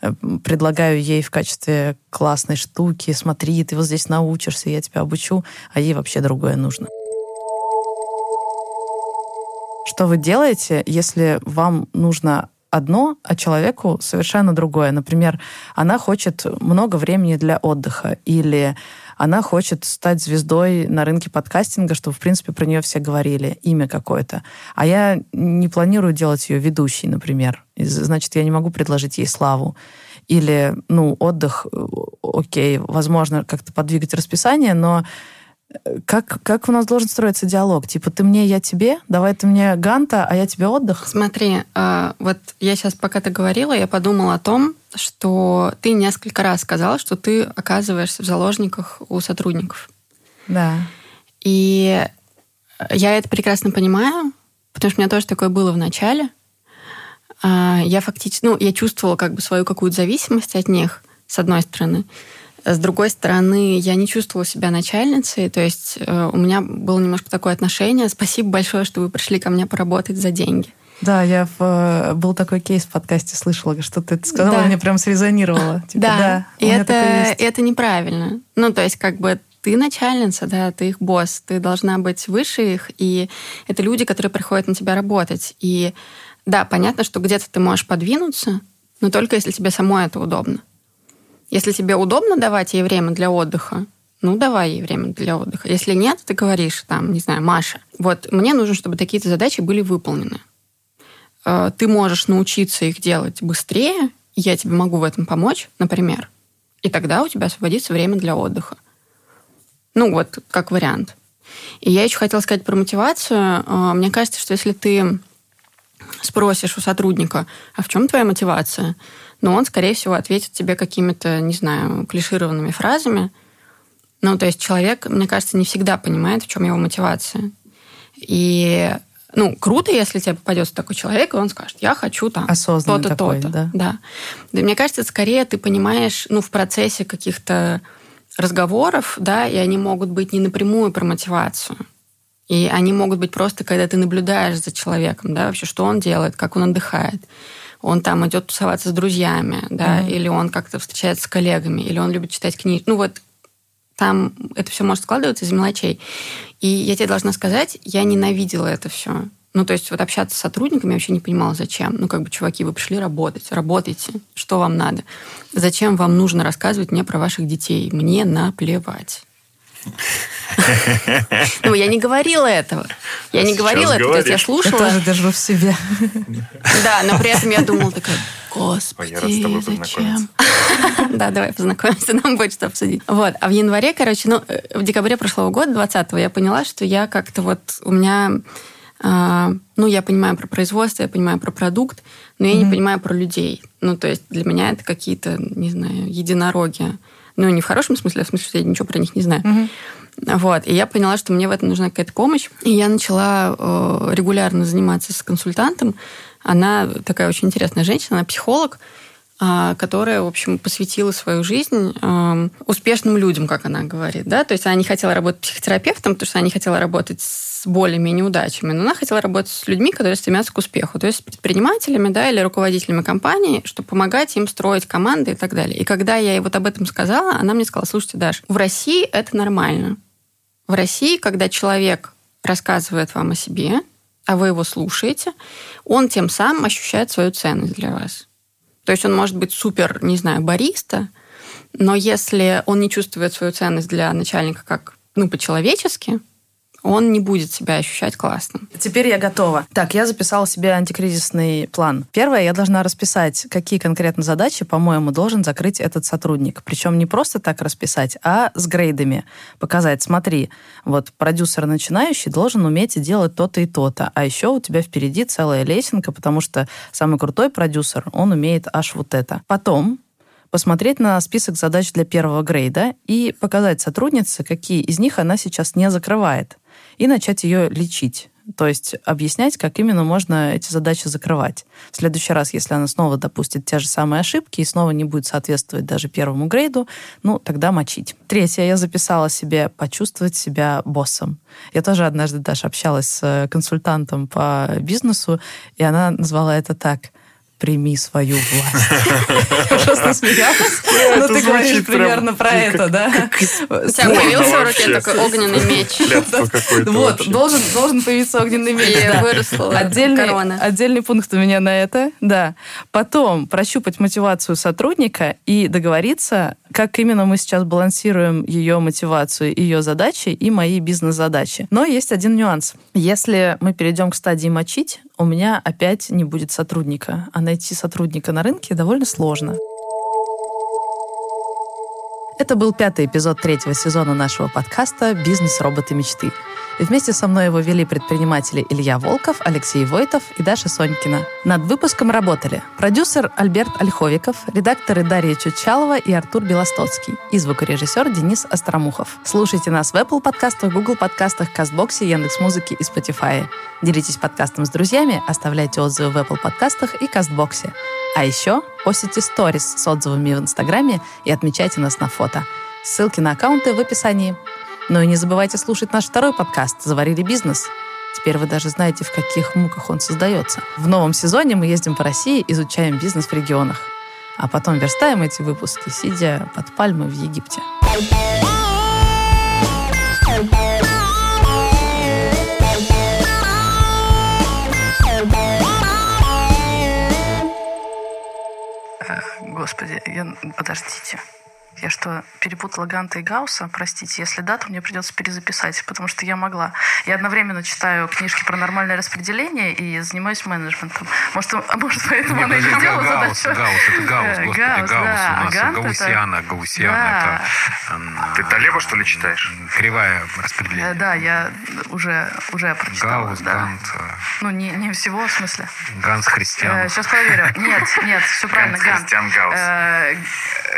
[0.00, 5.44] э, предлагаю ей в качестве классной штуки, смотри, ты вот здесь научишься, я тебя обучу,
[5.72, 6.86] а ей вообще другое нужно.
[9.84, 14.92] Что вы делаете, если вам нужно одно, а человеку совершенно другое.
[14.92, 15.40] Например,
[15.74, 18.76] она хочет много времени для отдыха или
[19.16, 23.88] она хочет стать звездой на рынке подкастинга, чтобы, в принципе, про нее все говорили, имя
[23.88, 24.42] какое-то.
[24.74, 27.64] А я не планирую делать ее ведущей, например.
[27.78, 29.76] Значит, я не могу предложить ей славу.
[30.28, 31.86] Или, ну, отдых, э,
[32.22, 35.04] окей, возможно, как-то подвигать расписание, но
[36.04, 37.86] как, как у нас должен строиться диалог?
[37.86, 41.06] Типа, ты мне, я тебе, давай ты мне ганта, а я тебе отдых?
[41.06, 46.42] Смотри, а, вот я сейчас, пока ты говорила, я подумала о том, что ты несколько
[46.42, 49.90] раз сказала, что ты оказываешься в заложниках у сотрудников.
[50.46, 50.78] Да.
[51.42, 52.06] И
[52.90, 54.32] я это прекрасно понимаю,
[54.72, 56.28] потому что у меня тоже такое было в начале.
[57.42, 61.62] А, я фактически, ну, я чувствовала как бы свою какую-то зависимость от них, с одной
[61.62, 62.04] стороны.
[62.66, 67.30] С другой стороны, я не чувствовала себя начальницей, то есть э, у меня было немножко
[67.30, 68.08] такое отношение.
[68.08, 70.70] Спасибо большое, что вы пришли ко мне поработать за деньги.
[71.00, 74.64] Да, я в, э, был такой кейс в подкасте слышала, что ты это сказала, да.
[74.64, 75.84] мне прям срезонировало.
[75.88, 78.40] Типа, да, да и это, это неправильно.
[78.56, 82.74] Ну, то есть как бы ты начальница, да, ты их босс, ты должна быть выше
[82.74, 83.30] их, и
[83.68, 85.54] это люди, которые приходят на тебя работать.
[85.60, 85.94] И
[86.46, 88.60] да, понятно, что где-то ты можешь подвинуться,
[89.00, 90.62] но только если тебе самой это удобно.
[91.50, 93.86] Если тебе удобно давать ей время для отдыха,
[94.22, 95.68] ну, давай ей время для отдыха.
[95.68, 99.82] Если нет, ты говоришь, там, не знаю, Маша, вот мне нужно, чтобы такие-то задачи были
[99.82, 100.40] выполнены.
[101.44, 106.28] Э, ты можешь научиться их делать быстрее, я тебе могу в этом помочь, например,
[106.82, 108.76] и тогда у тебя освободится время для отдыха.
[109.94, 111.16] Ну, вот, как вариант.
[111.80, 113.64] И я еще хотела сказать про мотивацию.
[113.66, 115.18] Э, мне кажется, что если ты
[116.22, 118.96] спросишь у сотрудника, а в чем твоя мотивация,
[119.40, 123.30] но он, скорее всего, ответит тебе какими-то, не знаю, клишированными фразами.
[124.22, 127.50] Ну, то есть человек, мне кажется, не всегда понимает, в чем его мотивация.
[128.16, 128.94] И
[129.34, 132.46] ну, круто, если тебе попадется такой человек, и он скажет, я хочу там
[133.02, 133.48] то-то, то-то.
[133.48, 133.70] Да?
[133.74, 133.98] да.
[134.52, 137.82] Да, мне кажется, скорее ты понимаешь, ну, в процессе каких-то
[138.38, 141.78] разговоров, да, и они могут быть не напрямую про мотивацию.
[142.48, 146.36] И они могут быть просто, когда ты наблюдаешь за человеком, да, вообще, что он делает,
[146.36, 147.20] как он отдыхает.
[147.86, 150.10] Он там идет тусоваться с друзьями, да, mm-hmm.
[150.10, 152.82] или он как-то встречается с коллегами, или он любит читать книги.
[152.84, 153.22] Ну вот
[153.94, 156.00] там это все может складываться из мелочей.
[156.60, 159.26] И я тебе должна сказать, я ненавидела это все.
[159.54, 161.94] Ну, то есть вот общаться с сотрудниками я вообще не понимала, зачем.
[161.96, 165.04] Ну, как бы, чуваки, вы пришли работать, работайте, что вам надо.
[165.52, 167.88] Зачем вам нужно рассказывать мне про ваших детей?
[167.92, 169.22] Мне наплевать.
[171.64, 172.86] Ну, я не говорила этого.
[173.32, 174.82] Я не говорила этого, то есть я слушала.
[174.82, 175.74] Я тоже держу в себе.
[176.84, 178.16] Да, но при этом я думала такая,
[178.54, 179.16] господи,
[179.60, 180.28] зачем?
[181.10, 183.02] Да, давай познакомимся, нам будет что обсудить.
[183.06, 184.42] Вот, а в январе, короче, ну,
[184.74, 188.40] в декабре прошлого года, 20-го, я поняла, что я как-то вот, у меня
[189.00, 192.02] а, ну, я понимаю про производство, я понимаю про продукт,
[192.38, 192.64] но я mm-hmm.
[192.64, 193.62] не понимаю про людей.
[193.80, 196.98] Ну, то есть для меня это какие-то, не знаю, единороги.
[197.36, 199.42] Ну, не в хорошем смысле, а в смысле, что я ничего про них не знаю.
[199.42, 199.68] Mm-hmm.
[200.38, 200.66] Вот.
[200.66, 202.48] И я поняла, что мне в этом нужна какая-то помощь.
[202.62, 205.94] И я начала э, регулярно заниматься с консультантом.
[206.42, 208.78] Она такая очень интересная женщина, она психолог,
[209.40, 214.24] э, которая, в общем, посвятила свою жизнь э, успешным людям, как она говорит.
[214.24, 214.44] Да?
[214.44, 218.10] То есть она не хотела работать психотерапевтом, потому что она не хотела работать с болями
[218.10, 221.22] и неудачами, но она хотела работать с людьми, которые стремятся к успеху, то есть с
[221.22, 225.78] предпринимателями да, или руководителями компании, чтобы помогать им строить команды и так далее.
[225.78, 229.04] И когда я ей вот об этом сказала, она мне сказала, слушайте, Даш, в России
[229.04, 229.96] это нормально.
[230.66, 233.80] В России, когда человек рассказывает вам о себе,
[234.26, 235.32] а вы его слушаете,
[235.84, 238.28] он тем самым ощущает свою ценность для вас.
[238.84, 241.08] То есть он может быть супер, не знаю, бариста,
[241.72, 246.20] но если он не чувствует свою ценность для начальника как ну, по-человечески,
[246.86, 248.68] он не будет себя ощущать классным.
[248.78, 249.66] Теперь я готова.
[249.72, 252.06] Так, я записала себе антикризисный план.
[252.12, 256.62] Первое, я должна расписать, какие конкретно задачи, по-моему, должен закрыть этот сотрудник.
[256.62, 259.24] Причем не просто так расписать, а с грейдами.
[259.58, 260.50] Показать, смотри,
[260.84, 264.12] вот продюсер начинающий должен уметь делать то-то и то-то.
[264.14, 268.94] А еще у тебя впереди целая лесенка, потому что самый крутой продюсер, он умеет аж
[268.94, 269.42] вот это.
[269.48, 269.98] Потом
[270.50, 275.74] посмотреть на список задач для первого грейда и показать сотруднице, какие из них она сейчас
[275.74, 276.56] не закрывает
[276.98, 278.30] и начать ее лечить.
[278.56, 281.66] То есть объяснять, как именно можно эти задачи закрывать.
[281.90, 285.26] В следующий раз, если она снова допустит те же самые ошибки и снова не будет
[285.26, 286.86] соответствовать даже первому грейду,
[287.24, 288.14] ну, тогда мочить.
[288.28, 291.38] Третье, я записала себе почувствовать себя боссом.
[291.72, 295.40] Я тоже однажды даже общалась с консультантом по бизнесу,
[295.76, 297.10] и она назвала это так
[297.58, 298.88] прими свою власть.
[299.84, 300.82] Просто смеялась.
[301.16, 303.06] Ну, ты говоришь примерно про это, да?
[303.08, 305.86] У тебя появился в руке такой огненный меч.
[306.86, 308.96] Вот, должен появиться огненный меч.
[309.20, 309.78] Выросла.
[309.78, 312.54] Отдельный пункт у меня на это, да.
[312.90, 320.28] Потом прощупать мотивацию сотрудника и договориться, как именно мы сейчас балансируем ее мотивацию, ее задачи
[320.28, 321.66] и мои бизнес-задачи.
[321.70, 322.74] Но есть один нюанс.
[322.92, 327.28] Если мы перейдем к стадии мочить, у меня опять не будет сотрудника.
[327.32, 329.56] А найти сотрудника на рынке довольно сложно.
[332.38, 335.60] Это был пятый эпизод третьего сезона нашего подкаста «Бизнес.
[335.60, 335.94] Роботы.
[335.94, 336.30] Мечты».
[336.78, 341.24] Вместе со мной его вели предприниматели Илья Волков, Алексей Войтов и Даша Сонькина.
[341.44, 348.46] Над выпуском работали продюсер Альберт Ольховиков, редакторы Дарья Чучалова и Артур Белостоцкий и звукорежиссер Денис
[348.50, 349.16] Остромухов.
[349.24, 353.46] Слушайте нас в Apple подкастах, Google подкастах, Кастбоксе, Яндекс.Музыке и Spotify.
[353.80, 357.72] Делитесь подкастом с друзьями, оставляйте отзывы в Apple подкастах и Кастбоксе.
[358.16, 362.44] А еще постите сторис с отзывами в Инстаграме и отмечайте нас на фото.
[362.84, 364.36] Ссылки на аккаунты в описании.
[364.88, 367.66] Ну и не забывайте слушать наш второй подкаст «Заварили бизнес».
[368.14, 370.62] Теперь вы даже знаете, в каких муках он создается.
[370.76, 373.80] В новом сезоне мы ездим по России, изучаем бизнес в регионах.
[374.38, 377.60] А потом верстаем эти выпуски, сидя под пальмой в Египте.
[389.40, 390.26] Господи, я...
[390.56, 391.18] подождите.
[391.82, 393.68] Я что, перепутала Ганта и Гаусса?
[393.70, 396.72] Простите, если да, то мне придется перезаписать, потому что я могла.
[397.04, 401.06] Я одновременно читаю книжки про нормальное распределение и занимаюсь менеджментом.
[401.34, 403.60] Может, а может поэтому она и сделала Гаусс, задачу?
[403.60, 405.00] Гаусс, это Гаусс, господи, Гаусс, Гаусс да.
[405.00, 405.04] у
[405.44, 407.42] нас, Гант это- Гаусиана, Гаусиана, Да.
[407.88, 408.34] это...
[408.36, 409.52] Ты Талеба, что ли, читаешь?
[409.76, 410.94] Кривая Э, распределение.
[410.94, 411.50] Да, я
[411.90, 413.26] уже, уже прочитала.
[413.26, 413.52] Гаусс, да.
[413.54, 413.98] Гант, э,
[414.40, 415.68] Ну, не, не всего, в смысле.
[416.02, 416.88] Ганс Христиан.
[416.88, 417.46] сейчас проверю.
[417.56, 419.00] Нет, нет, все правильно, Ганс.
[419.00, 419.54] Христиан Гаусс.
[419.58, 420.14] Э,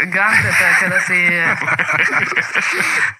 [0.06, 1.56] Гант это когда ты